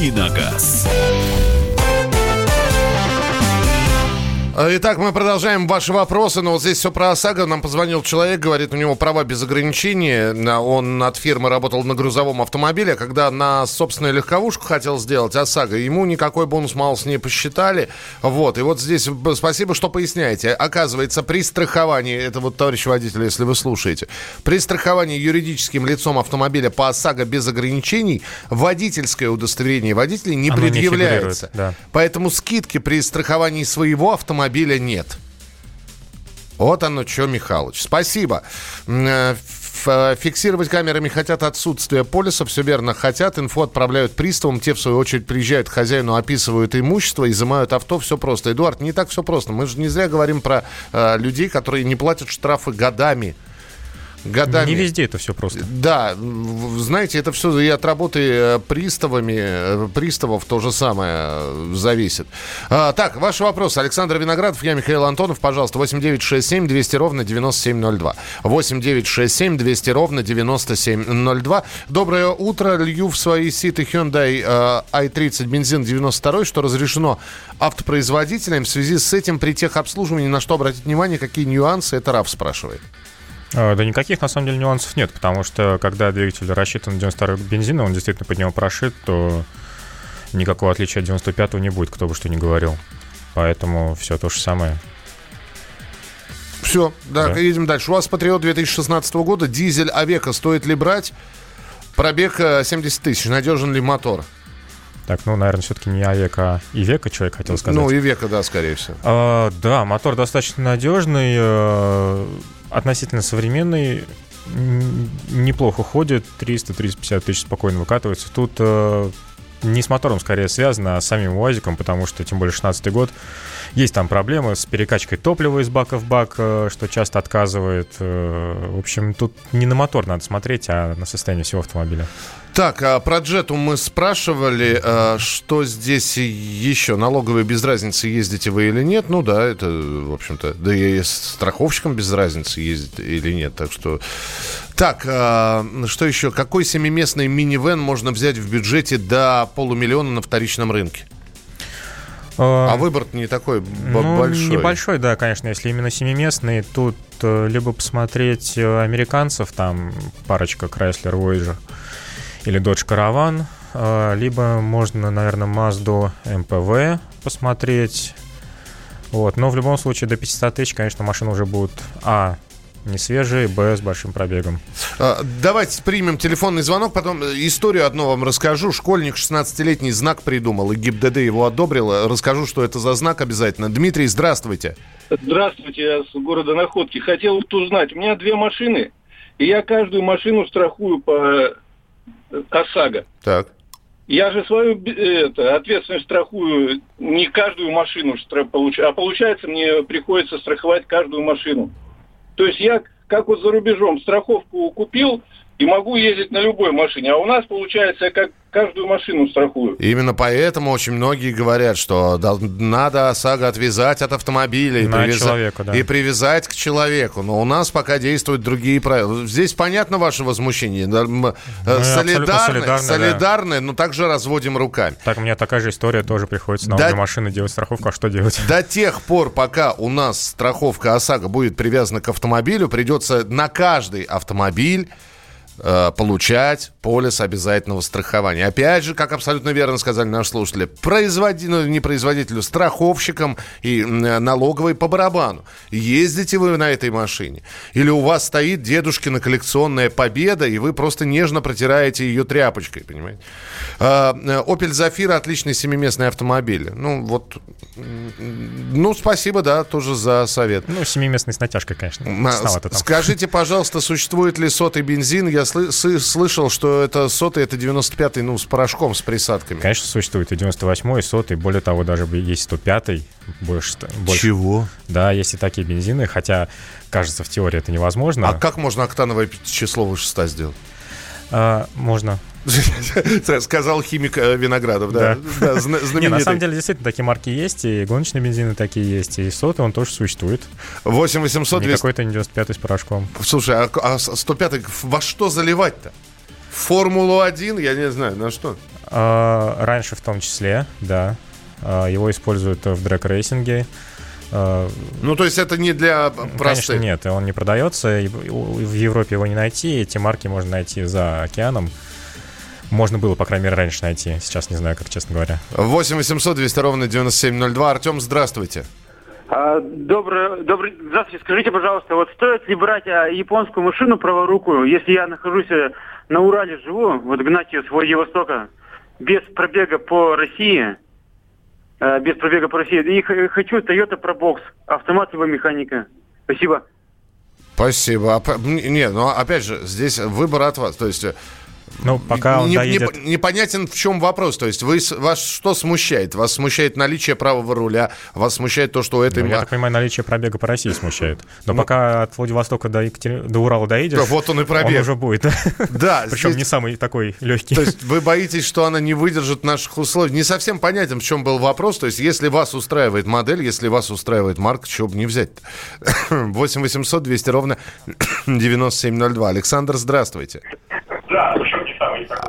«Давиногаз». 0.00 1.09
Итак, 4.62 4.98
мы 4.98 5.12
продолжаем 5.12 5.66
ваши 5.66 5.90
вопросы. 5.90 6.42
Но 6.42 6.52
вот 6.52 6.60
здесь 6.60 6.76
все 6.76 6.92
про 6.92 7.12
ОСАГО. 7.12 7.46
Нам 7.46 7.62
позвонил 7.62 8.02
человек, 8.02 8.40
говорит, 8.40 8.74
у 8.74 8.76
него 8.76 8.94
права 8.94 9.24
без 9.24 9.42
ограничений. 9.42 10.48
Он 10.58 11.02
от 11.02 11.16
фирмы 11.16 11.48
работал 11.48 11.82
на 11.82 11.94
грузовом 11.94 12.42
автомобиле. 12.42 12.94
Когда 12.94 13.30
на 13.30 13.66
собственную 13.66 14.12
легковушку 14.12 14.66
хотел 14.66 14.98
сделать 14.98 15.34
ОСАГО, 15.34 15.76
ему 15.76 16.04
никакой 16.04 16.44
бонус 16.44 16.74
малос 16.74 17.06
не 17.06 17.18
посчитали. 17.18 17.88
Вот. 18.20 18.58
И 18.58 18.60
вот 18.60 18.80
здесь 18.80 19.08
спасибо, 19.34 19.74
что 19.74 19.88
поясняете. 19.88 20.50
Оказывается, 20.52 21.22
при 21.22 21.42
страховании, 21.42 22.18
это 22.18 22.40
вот, 22.40 22.58
товарищ 22.58 22.84
водитель, 22.84 23.22
если 23.22 23.44
вы 23.44 23.54
слушаете, 23.54 24.08
при 24.44 24.58
страховании 24.58 25.18
юридическим 25.18 25.86
лицом 25.86 26.18
автомобиля 26.18 26.68
по 26.68 26.88
ОСАГО 26.88 27.24
без 27.24 27.48
ограничений 27.48 28.20
водительское 28.50 29.30
удостоверение 29.30 29.94
водителя 29.94 30.34
не 30.34 30.50
Оно 30.50 30.60
предъявляется. 30.60 31.48
Не 31.54 31.58
да. 31.58 31.74
Поэтому 31.92 32.30
скидки 32.30 32.76
при 32.76 33.00
страховании 33.00 33.64
своего 33.64 34.12
автомобиля 34.12 34.49
автомобиля 34.50 34.78
нет. 34.78 35.06
Вот 36.58 36.82
оно 36.82 37.06
что, 37.06 37.26
Михалыч. 37.26 37.80
Спасибо. 37.80 38.42
Э, 38.86 39.34
э, 39.86 40.16
фиксировать 40.18 40.68
камерами 40.68 41.08
хотят 41.08 41.42
отсутствие 41.42 42.04
полиса, 42.04 42.44
все 42.44 42.62
верно 42.62 42.92
хотят. 42.92 43.38
Инфу 43.38 43.62
отправляют 43.62 44.14
приставам, 44.14 44.60
те, 44.60 44.74
в 44.74 44.80
свою 44.80 44.98
очередь, 44.98 45.26
приезжают 45.26 45.70
к 45.70 45.72
хозяину, 45.72 46.16
описывают 46.16 46.74
имущество, 46.74 47.30
изымают 47.30 47.72
авто, 47.72 47.98
все 47.98 48.18
просто. 48.18 48.52
Эдуард, 48.52 48.80
не 48.80 48.92
так 48.92 49.08
все 49.08 49.22
просто. 49.22 49.52
Мы 49.52 49.66
же 49.66 49.78
не 49.78 49.88
зря 49.88 50.08
говорим 50.08 50.42
про 50.42 50.64
э, 50.92 51.16
людей, 51.18 51.48
которые 51.48 51.84
не 51.84 51.96
платят 51.96 52.28
штрафы 52.28 52.72
годами 52.72 53.36
годами. 54.24 54.70
Не 54.70 54.74
везде 54.74 55.04
это 55.04 55.18
все 55.18 55.34
просто. 55.34 55.60
Да, 55.64 56.14
знаете, 56.78 57.18
это 57.18 57.32
все 57.32 57.58
и 57.58 57.68
от 57.68 57.84
работы 57.84 58.20
э, 58.20 58.58
приставами, 58.58 59.36
э, 59.36 59.88
приставов 59.92 60.44
то 60.44 60.60
же 60.60 60.72
самое 60.72 61.14
э, 61.16 61.72
зависит. 61.74 62.26
А, 62.68 62.92
так, 62.92 63.16
ваш 63.16 63.40
вопрос. 63.40 63.78
Александр 63.78 64.18
Виноградов, 64.18 64.62
я 64.62 64.74
Михаил 64.74 65.04
Антонов, 65.04 65.40
пожалуйста, 65.40 65.78
8967 65.78 66.66
200 66.66 66.96
ровно 66.96 67.24
9702. 67.24 68.14
8967 68.44 69.56
200 69.56 69.90
ровно 69.90 70.22
9702. 70.22 71.62
Доброе 71.88 72.28
утро. 72.28 72.76
Лью 72.76 73.08
в 73.08 73.16
свои 73.16 73.50
ситы 73.50 73.82
Hyundai 73.82 74.84
i30 74.92 75.46
бензин 75.46 75.84
92, 75.84 76.44
что 76.44 76.62
разрешено 76.62 77.18
автопроизводителям. 77.58 78.64
В 78.64 78.68
связи 78.68 78.98
с 78.98 79.12
этим 79.12 79.38
при 79.38 79.52
техобслуживании 79.52 80.28
на 80.28 80.40
что 80.40 80.54
обратить 80.54 80.84
внимание, 80.84 81.18
какие 81.18 81.44
нюансы, 81.44 81.96
это 81.96 82.12
Раф 82.12 82.28
спрашивает. 82.28 82.80
А, 83.54 83.74
да 83.74 83.84
никаких, 83.84 84.20
на 84.20 84.28
самом 84.28 84.46
деле, 84.46 84.58
нюансов 84.58 84.96
нет, 84.96 85.10
потому 85.10 85.42
что, 85.42 85.78
когда 85.80 86.12
двигатель 86.12 86.50
рассчитан 86.52 86.94
на 86.94 87.00
92 87.00 87.36
бензина, 87.36 87.84
он 87.84 87.92
действительно 87.92 88.26
под 88.26 88.38
него 88.38 88.52
прошит, 88.52 88.94
то 89.04 89.44
никакого 90.32 90.72
отличия 90.72 91.02
от 91.02 91.08
95-го 91.08 91.58
не 91.58 91.70
будет, 91.70 91.90
кто 91.90 92.06
бы 92.06 92.14
что 92.14 92.28
ни 92.28 92.36
говорил. 92.36 92.76
Поэтому 93.34 93.94
все 93.94 94.18
то 94.18 94.28
же 94.28 94.40
самое. 94.40 94.76
Все, 96.62 96.92
да, 97.06 97.28
да, 97.28 97.38
едем 97.38 97.66
дальше. 97.66 97.90
У 97.90 97.94
вас 97.94 98.06
Патриот 98.06 98.42
2016 98.42 99.14
года, 99.16 99.48
дизель 99.48 99.90
Авека, 99.90 100.32
стоит 100.32 100.66
ли 100.66 100.74
брать? 100.74 101.12
Пробег 101.96 102.36
70 102.36 103.00
э, 103.00 103.02
тысяч, 103.02 103.24
надежен 103.26 103.72
ли 103.72 103.80
мотор? 103.80 104.24
Так, 105.06 105.20
ну, 105.26 105.34
наверное, 105.34 105.62
все-таки 105.62 105.90
не 105.90 106.04
Авека, 106.04 106.42
а 106.42 106.60
Ивека, 106.72 107.10
человек 107.10 107.36
хотел 107.36 107.58
сказать. 107.58 107.74
Ну, 107.74 107.90
Ивека, 107.90 108.28
да, 108.28 108.44
скорее 108.44 108.76
всего. 108.76 108.96
А, 109.02 109.50
да, 109.60 109.84
мотор 109.84 110.14
достаточно 110.14 110.62
надежный, 110.62 111.34
э, 111.36 112.26
относительно 112.70 113.22
современный, 113.22 114.04
неплохо 115.28 115.82
ходит, 115.82 116.24
300-350 116.38 117.20
тысяч 117.20 117.42
спокойно 117.42 117.80
выкатывается. 117.80 118.28
Тут 118.32 118.52
э, 118.58 119.10
не 119.62 119.82
с 119.82 119.88
мотором 119.88 120.20
скорее 120.20 120.48
связано, 120.48 120.96
а 120.96 121.00
с 121.00 121.06
самим 121.06 121.36
УАЗиком, 121.36 121.76
потому 121.76 122.06
что, 122.06 122.24
тем 122.24 122.38
более, 122.38 122.52
16 122.52 122.90
год, 122.92 123.10
есть 123.74 123.94
там 123.94 124.08
проблемы 124.08 124.56
с 124.56 124.66
перекачкой 124.66 125.18
топлива 125.18 125.60
из 125.60 125.68
бака 125.68 125.98
в 125.98 126.04
бак, 126.04 126.34
э, 126.38 126.68
что 126.70 126.88
часто 126.88 127.18
отказывает. 127.18 127.88
Э, 128.00 128.70
в 128.70 128.78
общем, 128.78 129.14
тут 129.14 129.32
не 129.52 129.66
на 129.66 129.74
мотор 129.74 130.06
надо 130.06 130.24
смотреть, 130.24 130.66
а 130.68 130.94
на 130.94 131.06
состояние 131.06 131.44
всего 131.44 131.60
автомобиля. 131.60 132.06
Так, 132.52 132.82
а 132.82 132.98
про 132.98 133.18
джету 133.18 133.54
мы 133.54 133.76
спрашивали, 133.76 134.80
а, 134.82 135.18
что 135.18 135.64
здесь 135.64 136.16
еще? 136.16 136.96
Налоговые 136.96 137.44
без 137.44 137.62
разницы, 137.62 138.08
ездите 138.08 138.50
вы 138.50 138.68
или 138.68 138.82
нет? 138.82 139.08
Ну 139.08 139.22
да, 139.22 139.44
это, 139.44 139.70
в 139.70 140.12
общем-то, 140.12 140.54
да 140.54 140.74
и 140.74 141.00
страховщикам 141.02 141.94
без 141.94 142.12
разницы, 142.12 142.60
ездить 142.60 142.98
или 142.98 143.32
нет. 143.32 143.54
Так 143.54 143.70
что... 143.70 144.00
Так, 144.74 145.04
а, 145.06 145.64
что 145.86 146.06
еще? 146.06 146.32
Какой 146.32 146.64
семиместный 146.64 147.28
минивэн 147.28 147.78
можно 147.78 148.10
взять 148.10 148.36
в 148.36 148.50
бюджете 148.50 148.98
до 148.98 149.48
полумиллиона 149.54 150.10
на 150.10 150.20
вторичном 150.20 150.72
рынке? 150.72 151.06
А, 152.42 152.72
а 152.72 152.76
выбор 152.76 153.06
не 153.12 153.26
такой 153.26 153.60
ну, 153.60 154.18
большой. 154.18 154.46
Небольшой, 154.46 154.98
да, 154.98 155.14
конечно, 155.14 155.48
если 155.48 155.68
именно 155.68 155.90
семиместный. 155.90 156.62
Тут 156.62 156.96
э, 157.20 157.48
либо 157.48 157.72
посмотреть 157.72 158.56
э, 158.56 158.82
американцев, 158.82 159.52
там 159.52 159.92
парочка 160.26 160.66
Chrysler 160.66 161.12
Voyager, 161.12 161.56
или 162.46 162.58
Dodge 162.58 162.86
Caravan, 162.86 163.44
э, 163.74 164.14
либо 164.16 164.58
можно, 164.62 165.10
наверное, 165.10 165.48
Mazda 165.48 166.12
MPV 166.24 166.98
посмотреть. 167.22 168.14
Вот. 169.12 169.36
Но 169.36 169.50
в 169.50 169.56
любом 169.56 169.76
случае 169.76 170.08
до 170.08 170.16
500 170.16 170.54
тысяч, 170.54 170.72
конечно, 170.72 171.04
машины 171.04 171.32
уже 171.32 171.44
будут 171.44 171.72
А 172.02 172.36
не 172.84 172.98
свежие, 172.98 173.48
Б 173.48 173.76
с 173.76 173.80
большим 173.80 174.12
пробегом. 174.12 174.58
А, 174.98 175.18
давайте 175.42 175.82
примем 175.82 176.18
телефонный 176.18 176.62
звонок, 176.62 176.92
потом 176.92 177.22
историю 177.22 177.86
одну 177.86 178.06
вам 178.06 178.24
расскажу. 178.24 178.72
Школьник 178.72 179.16
16-летний 179.16 179.92
знак 179.92 180.22
придумал, 180.22 180.72
и 180.72 180.76
ГИБДД 180.76 181.18
его 181.18 181.44
одобрил. 181.46 182.08
Расскажу, 182.08 182.46
что 182.46 182.64
это 182.64 182.78
за 182.78 182.94
знак 182.94 183.20
обязательно. 183.20 183.68
Дмитрий, 183.68 184.06
здравствуйте. 184.06 184.76
Здравствуйте, 185.10 185.82
я 185.82 186.02
с 186.04 186.12
города 186.14 186.54
Находки. 186.54 186.98
Хотел 186.98 187.42
узнать, 187.52 187.92
у 187.92 187.98
меня 187.98 188.16
две 188.16 188.34
машины, 188.34 188.92
и 189.38 189.46
я 189.46 189.62
каждую 189.62 190.02
машину 190.02 190.46
страхую 190.46 191.00
по 191.00 191.56
ОСАГО. 192.50 193.04
Так. 193.22 193.48
Я 194.06 194.32
же 194.32 194.44
свою 194.46 194.82
это, 194.84 195.54
ответственность 195.54 196.06
страхую 196.06 196.80
не 196.98 197.26
каждую 197.26 197.70
машину, 197.70 198.16
а 198.32 198.92
получается 198.92 199.46
мне 199.46 199.84
приходится 199.84 200.38
страховать 200.38 200.86
каждую 200.86 201.22
машину. 201.22 201.70
То 202.40 202.46
есть 202.46 202.58
я, 202.58 202.82
как 203.06 203.28
вот 203.28 203.42
за 203.42 203.52
рубежом, 203.52 204.00
страховку 204.00 204.70
купил, 204.70 205.22
и 205.60 205.66
могу 205.66 205.94
ездить 205.94 206.30
на 206.30 206.38
любой 206.38 206.72
машине. 206.72 207.12
А 207.12 207.16
у 207.16 207.26
нас, 207.26 207.44
получается, 207.44 208.06
я 208.06 208.10
как 208.10 208.30
каждую 208.50 208.86
машину 208.86 209.28
страхую. 209.28 209.76
Именно 209.76 210.14
поэтому 210.14 210.70
очень 210.70 210.94
многие 210.94 211.32
говорят, 211.32 211.76
что 211.76 212.18
надо 212.18 213.10
ОСАГО 213.10 213.46
отвязать 213.46 214.00
от 214.00 214.12
автомобиля 214.12 214.80
и, 214.80 214.86
привяз... 214.86 215.18
человека, 215.18 215.62
да. 215.62 215.76
и 215.76 215.82
привязать 215.82 216.48
к 216.48 216.54
человеку. 216.54 217.22
Но 217.22 217.40
у 217.40 217.44
нас 217.44 217.70
пока 217.70 217.98
действуют 217.98 218.40
другие 218.40 218.80
правила. 218.80 219.26
Здесь 219.26 219.52
понятно 219.52 219.98
ваше 219.98 220.24
возмущение. 220.24 220.86
Мы 220.86 221.34
солидарны, 221.64 222.26
солидарны, 222.26 222.78
солидарны 222.78 223.54
да. 223.56 223.60
но 223.60 223.74
также 223.74 224.06
разводим 224.06 224.56
руками. 224.56 224.96
Так, 225.04 225.18
у 225.18 225.20
меня 225.20 225.36
такая 225.36 225.60
же 225.60 225.68
история, 225.68 226.02
тоже 226.02 226.26
приходится 226.26 226.70
на 226.70 226.78
до... 226.78 226.96
машины 226.96 227.30
делать 227.30 227.52
страховку. 227.52 227.90
А 227.90 227.92
что 227.92 228.08
делать? 228.08 228.40
До 228.48 228.62
тех 228.62 229.02
пор, 229.02 229.30
пока 229.30 229.72
у 229.72 229.90
нас 229.90 230.28
страховка 230.28 230.94
ОСАГО 230.94 231.28
будет 231.28 231.54
привязана 231.54 232.00
к 232.00 232.08
автомобилю, 232.08 232.68
придется 232.68 233.26
на 233.26 233.48
каждый 233.48 234.04
автомобиль 234.04 234.88
Э, 234.88 234.92
получать 235.96 236.72
полис 236.82 237.20
обязательного 237.20 237.80
страхования. 237.80 238.46
Опять 238.46 238.84
же, 238.84 238.94
как 238.94 239.12
абсолютно 239.12 239.50
верно 239.50 239.78
сказали 239.78 240.08
наши 240.08 240.30
слушатели, 240.30 240.64
производителю, 240.64 241.50
ну, 241.50 241.66
не 241.66 241.80
производителю, 241.80 242.42
страховщикам 242.42 243.36
и 243.62 243.84
налоговой 243.84 244.74
по 244.74 244.88
барабану. 244.88 245.44
Ездите 245.70 246.38
вы 246.38 246.56
на 246.56 246.70
этой 246.70 246.90
машине, 246.90 247.42
или 247.74 247.90
у 247.90 248.00
вас 248.00 248.26
стоит 248.26 248.62
дедушкина 248.62 249.20
коллекционная 249.20 249.90
победа, 249.90 250.46
и 250.46 250.58
вы 250.58 250.72
просто 250.72 251.04
нежно 251.04 251.40
протираете 251.40 252.04
ее 252.04 252.24
тряпочкой, 252.24 252.84
понимаете? 252.84 253.20
Э, 253.78 254.12
Opel 254.46 254.70
Zafira 254.70 255.12
отличный 255.12 255.54
семиместный 255.54 256.08
автомобиль. 256.08 256.70
Ну, 256.74 257.04
вот, 257.04 257.36
ну, 257.76 258.94
спасибо, 258.94 259.42
да, 259.42 259.64
тоже 259.64 259.94
за 259.94 260.26
совет. 260.26 260.64
Ну, 260.68 260.84
семиместный 260.84 261.34
с 261.34 261.40
натяжкой, 261.40 261.76
конечно. 261.76 262.06
Скажите, 262.78 263.26
пожалуйста, 263.26 263.80
существует 263.80 264.38
ли 264.38 264.48
сотый 264.48 264.82
бензин? 264.82 265.28
Я 265.28 265.44
сл- 265.54 265.98
слышал, 266.00 266.50
что 266.50 266.82
это 266.82 267.08
сотый, 267.08 267.42
это 267.42 267.56
95-й, 267.56 268.22
ну, 268.22 268.38
с 268.38 268.44
порошком, 268.44 268.94
с 268.94 269.02
присадками. 269.02 269.60
Конечно, 269.60 269.86
существует 269.86 270.32
и 270.32 270.36
98-й, 270.36 270.98
и 270.98 271.02
сотый. 271.02 271.36
Более 271.36 271.60
того, 271.60 271.84
даже 271.84 272.04
есть 272.16 272.50
105-й. 272.50 273.04
Больше, 273.40 273.76
больше. 274.04 274.22
Чего? 274.22 274.66
Да, 274.88 275.12
есть 275.12 275.34
и 275.34 275.36
такие 275.36 275.66
бензины, 275.66 276.06
хотя, 276.06 276.48
кажется, 276.90 277.24
в 277.24 277.28
теории 277.28 277.58
это 277.58 277.72
невозможно. 277.72 278.28
А 278.28 278.34
как 278.34 278.56
можно 278.56 278.84
октановое 278.84 279.28
число 279.44 279.84
выше 279.84 280.06
100 280.08 280.26
сделать? 280.26 280.56
А, 281.30 281.68
можно. 281.74 282.18
Сказал 283.40 283.82
химик 283.82 284.16
э, 284.16 284.36
Виноградов, 284.36 284.92
да. 284.92 285.16
да. 285.40 285.54
да 285.54 285.60
знаменитый. 285.60 286.00
Не, 286.00 286.08
на 286.08 286.20
самом 286.20 286.38
деле, 286.38 286.54
действительно, 286.54 286.84
такие 286.84 287.04
марки 287.04 287.28
есть, 287.28 287.64
и 287.64 287.84
гоночные 287.84 288.22
бензины 288.22 288.54
такие 288.54 288.88
есть, 288.88 289.18
и 289.18 289.30
сотый 289.30 289.64
он 289.64 289.72
тоже 289.72 289.90
существует. 289.90 290.40
8 290.84 291.20
800 291.20 291.62
200... 291.62 291.76
какой-то 291.76 292.04
не 292.04 292.12
95 292.12 292.54
с 292.54 292.58
порошком. 292.58 293.08
Слушай, 293.22 293.56
а, 293.56 293.70
а 293.82 293.98
105 293.98 294.62
во 294.82 295.00
что 295.00 295.28
заливать-то? 295.28 295.92
Формулу-1, 296.50 297.60
я 297.60 297.74
не 297.74 297.90
знаю, 297.90 298.16
на 298.16 298.30
что? 298.30 298.56
А, 298.86 299.56
раньше 299.64 299.94
в 299.94 300.00
том 300.00 300.20
числе, 300.20 300.66
да. 300.80 301.16
А, 301.62 301.86
его 301.86 302.10
используют 302.10 302.64
в 302.64 302.82
дрэк-рейсинге. 302.82 303.66
А, 304.32 304.70
ну, 305.02 305.14
то 305.14 305.24
есть 305.24 305.38
это 305.38 305.58
не 305.58 305.72
для 305.72 306.10
простых? 306.10 306.78
Конечно, 306.78 306.78
нет, 306.78 307.06
он 307.06 307.24
не 307.24 307.32
продается, 307.32 308.00
в 308.00 308.72
Европе 308.72 309.16
его 309.16 309.26
не 309.26 309.34
найти, 309.34 309.80
эти 309.80 309.98
марки 309.98 310.26
можно 310.26 310.50
найти 310.52 310.84
за 310.84 311.22
океаном. 311.22 311.70
Можно 312.70 312.98
было, 312.98 313.14
по 313.14 313.24
крайней 313.24 313.44
мере, 313.44 313.56
раньше 313.56 313.82
найти. 313.82 314.18
Сейчас 314.20 314.50
не 314.50 314.56
знаю, 314.56 314.76
как, 314.76 314.88
честно 314.88 315.14
говоря. 315.14 315.38
8 315.52 315.96
800 315.96 316.36
200 316.36 316.60
ровно 316.60 316.86
9702. 316.86 317.70
Артем, 317.70 318.00
здравствуйте. 318.00 318.64
А, 319.28 319.60
добрый, 319.60 320.42
добрый, 320.42 320.76
здравствуйте. 320.80 321.24
Скажите, 321.24 321.52
пожалуйста, 321.52 321.94
вот 321.94 322.08
стоит 322.14 322.48
ли 322.48 322.54
брать 322.54 322.86
а, 322.88 323.06
японскую 323.06 323.64
машину 323.64 323.96
праворукую, 323.96 324.64
если 324.64 324.92
я 324.92 325.06
нахожусь 325.06 325.48
э, 325.50 325.70
на 326.08 326.20
Урале, 326.20 326.58
живу, 326.58 326.98
вот 326.98 327.20
гнать 327.20 327.52
ее 327.52 327.62
с 327.62 327.70
Владивостока, 327.70 328.48
без 328.98 329.22
пробега 329.36 329.78
по 329.78 330.16
России, 330.16 330.76
э, 331.78 332.00
без 332.00 332.16
пробега 332.16 332.48
по 332.48 332.58
России, 332.58 332.80
и 332.82 333.02
хочу 333.02 333.58
Toyota 333.58 334.00
Probox, 334.00 334.40
автомат 334.66 335.12
его 335.12 335.26
механика. 335.26 335.86
Спасибо. 336.24 336.64
Спасибо. 337.54 338.16
А, 338.16 338.38
не, 338.38 338.88
ну 338.88 339.08
опять 339.08 339.44
же, 339.44 339.58
здесь 339.58 339.98
выбор 339.98 340.42
от 340.42 340.56
вас. 340.58 340.76
То 340.76 340.86
есть 340.86 341.04
э, 341.04 341.14
ну, 341.82 341.98
пока 341.98 342.42
он 342.42 342.50
не, 342.50 342.56
доедет... 342.56 342.96
Не, 342.96 343.12
непонятен, 343.12 343.66
в 343.66 343.74
чем 343.74 344.00
вопрос. 344.00 344.36
То 344.36 344.46
есть 344.46 344.62
вы, 344.62 344.78
вас 344.98 345.22
что 345.22 345.54
смущает? 345.54 346.14
Вас 346.14 346.34
смущает 346.34 346.76
наличие 346.76 347.16
правого 347.16 347.54
руля? 347.54 347.92
Вас 348.14 348.34
смущает 348.34 348.72
то, 348.72 348.82
что 348.82 348.98
у 348.98 349.02
этой... 349.02 349.22
Ну, 349.22 349.30
я 349.30 349.40
так 349.40 349.48
понимаю, 349.48 349.72
наличие 349.72 350.04
пробега 350.04 350.38
по 350.38 350.46
России 350.46 350.70
смущает. 350.70 351.20
Но 351.46 351.52
ну, 351.52 351.58
пока 351.58 352.02
от 352.02 352.16
Владивостока 352.18 352.68
до, 352.68 352.82
Екатер... 352.82 353.24
до 353.24 353.40
Урала 353.40 353.66
доедешь... 353.66 353.98
Да, 353.98 354.04
вот 354.04 354.28
он 354.28 354.40
и 354.40 354.44
пробег. 354.44 354.76
Он 354.76 354.82
уже 354.82 354.94
будет. 354.94 355.26
Да. 355.70 356.06
Причем 356.10 356.36
не 356.36 356.44
самый 356.44 356.76
такой 356.76 357.14
легкий. 357.20 357.54
То 357.54 357.62
есть 357.62 357.82
вы 357.82 358.00
боитесь, 358.00 358.44
что 358.44 358.64
она 358.64 358.80
не 358.80 358.94
выдержит 358.94 359.44
наших 359.44 359.78
условий? 359.78 360.12
Не 360.12 360.24
совсем 360.24 360.58
понятен, 360.58 361.00
в 361.00 361.02
чем 361.02 361.24
был 361.24 361.38
вопрос. 361.38 361.78
То 361.78 361.86
есть 361.86 361.98
если 361.98 362.28
вас 362.28 362.54
устраивает 362.54 363.06
модель, 363.06 363.42
если 363.42 363.68
вас 363.68 363.90
устраивает 363.90 364.38
марка, 364.38 364.66
чего 364.68 364.88
бы 364.88 364.96
не 364.96 365.06
взять 365.06 365.30
8 366.10 366.60
800 366.60 367.02
200 367.02 367.30
ровно 367.30 367.56
9702. 368.26 369.28
Александр, 369.28 369.76
здравствуйте. 369.76 370.42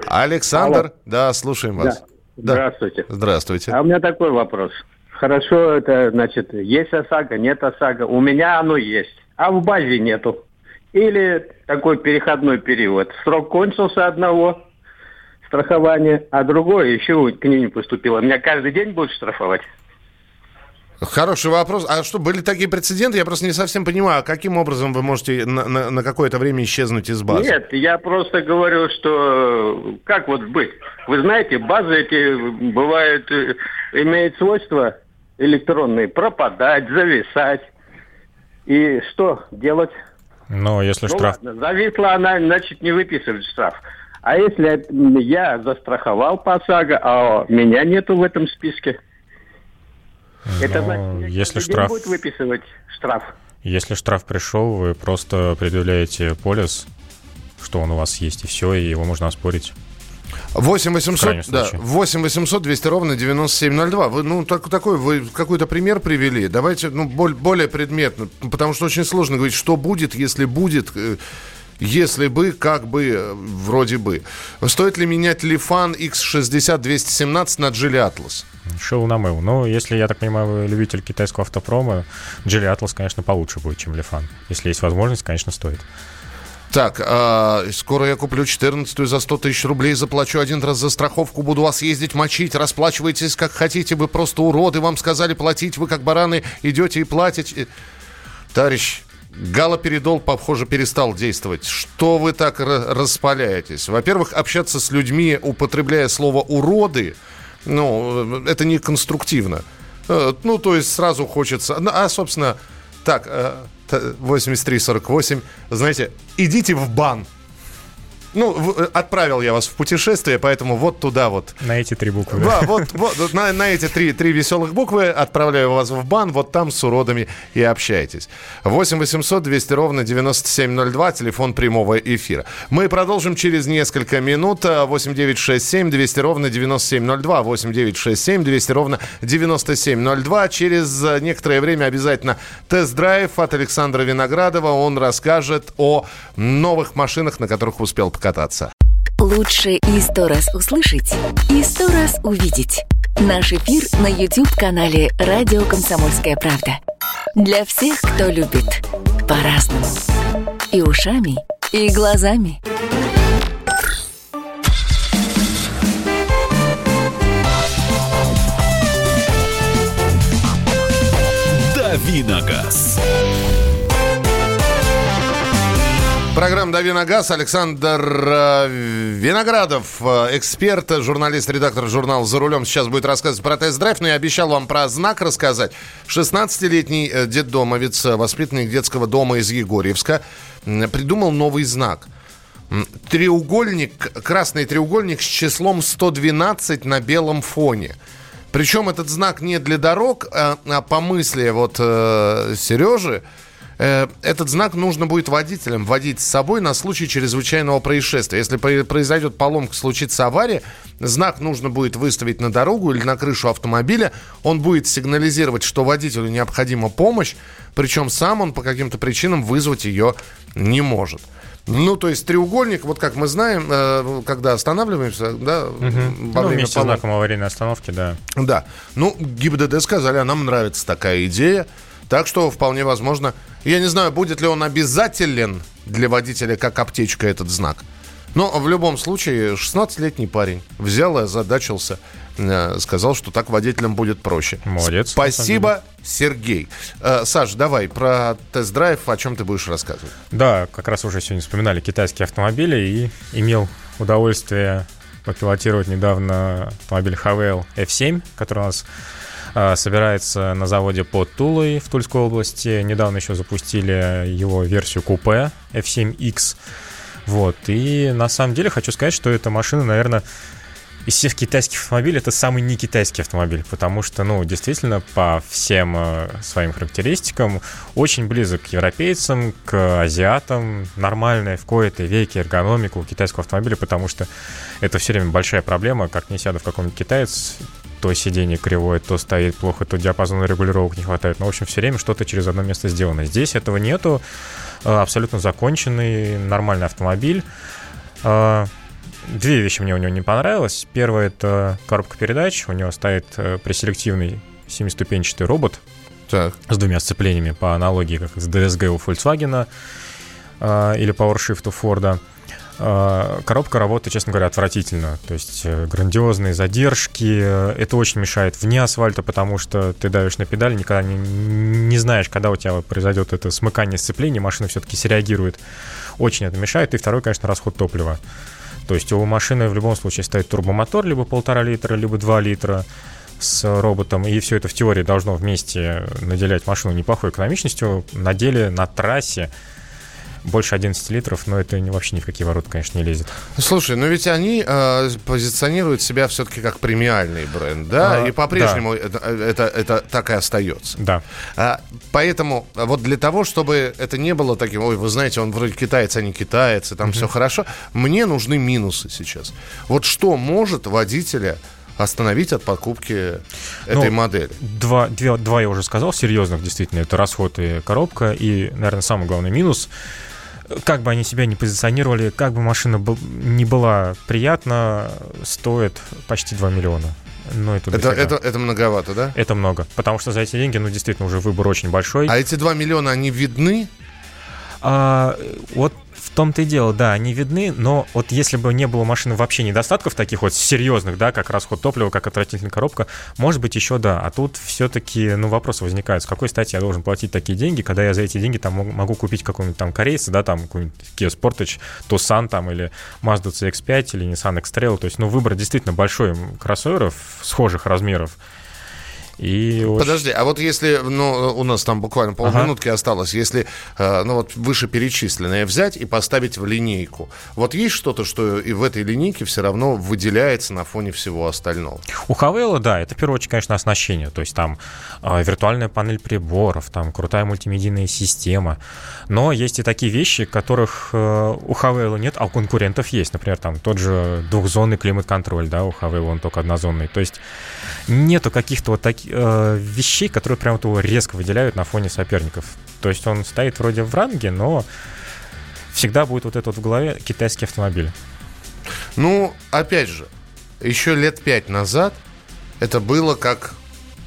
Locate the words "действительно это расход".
366.64-367.60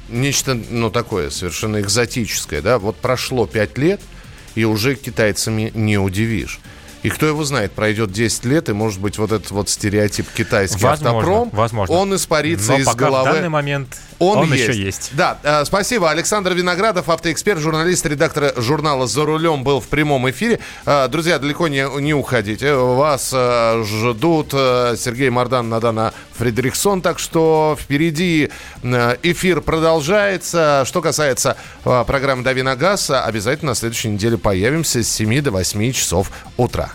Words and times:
нечто, 0.09 0.53
ну, 0.53 0.89
такое 0.89 1.29
совершенно 1.29 1.81
экзотическое, 1.81 2.61
да. 2.61 2.79
Вот 2.79 2.97
прошло 2.97 3.47
пять 3.47 3.77
лет, 3.77 4.01
и 4.55 4.63
уже 4.63 4.95
китайцами 4.95 5.71
не 5.73 5.97
удивишь. 5.97 6.59
И 7.05 7.09
кто 7.09 7.27
его 7.27 7.43
знает, 7.43 7.71
пройдет 7.71 8.11
10 8.11 8.45
лет, 8.45 8.69
и, 8.69 8.73
может 8.73 8.99
быть, 8.99 9.17
вот 9.19 9.31
этот 9.31 9.51
вот 9.51 9.69
стереотип 9.69 10.27
китайский 10.31 10.83
возможно, 10.83 11.11
автопром, 11.11 11.49
возможно. 11.51 11.95
он 11.95 12.15
испарится 12.15 12.71
Но 12.71 12.79
из 12.79 12.85
пока 12.85 13.05
головы. 13.05 13.29
в 13.29 13.33
данный 13.33 13.49
момент 13.49 13.97
он, 14.17 14.39
он 14.39 14.53
есть. 14.53 14.67
еще 14.69 14.81
есть. 14.81 15.09
Да, 15.13 15.37
э, 15.43 15.65
спасибо. 15.65 16.09
Александр 16.09 16.53
Виноградов, 16.53 17.09
автоэксперт, 17.09 17.59
журналист, 17.59 18.05
редактор 18.07 18.53
журнала 18.57 19.05
«За 19.05 19.23
рулем» 19.23 19.63
был 19.63 19.81
в 19.81 19.87
прямом 19.87 20.27
эфире. 20.31 20.59
Э, 20.85 21.07
друзья, 21.07 21.37
далеко 21.37 21.67
не, 21.67 21.85
не 22.01 22.13
уходите. 22.15 22.73
Вас 22.73 23.31
э, 23.33 23.83
ждут 23.83 24.49
э, 24.53 24.95
Сергей 24.97 25.29
Мардан, 25.29 25.69
Надана 25.69 26.11
Фредериксон. 26.37 27.01
Так 27.01 27.19
что 27.19 27.77
впереди 27.79 28.49
эфир 28.81 29.61
продолжается. 29.61 30.83
Что 30.87 31.01
касается 31.01 31.55
э, 31.83 32.03
программы 32.07 32.43
«Дави 32.43 32.63
на 32.63 32.75
газ», 32.75 33.11
обязательно 33.11 33.71
на 33.71 33.75
следующей 33.75 34.09
неделе 34.09 34.37
появимся 34.37 35.03
с 35.03 35.09
7 35.09 35.41
до 35.41 35.51
8 35.51 35.91
часов 35.91 36.31
утра. 36.57 36.94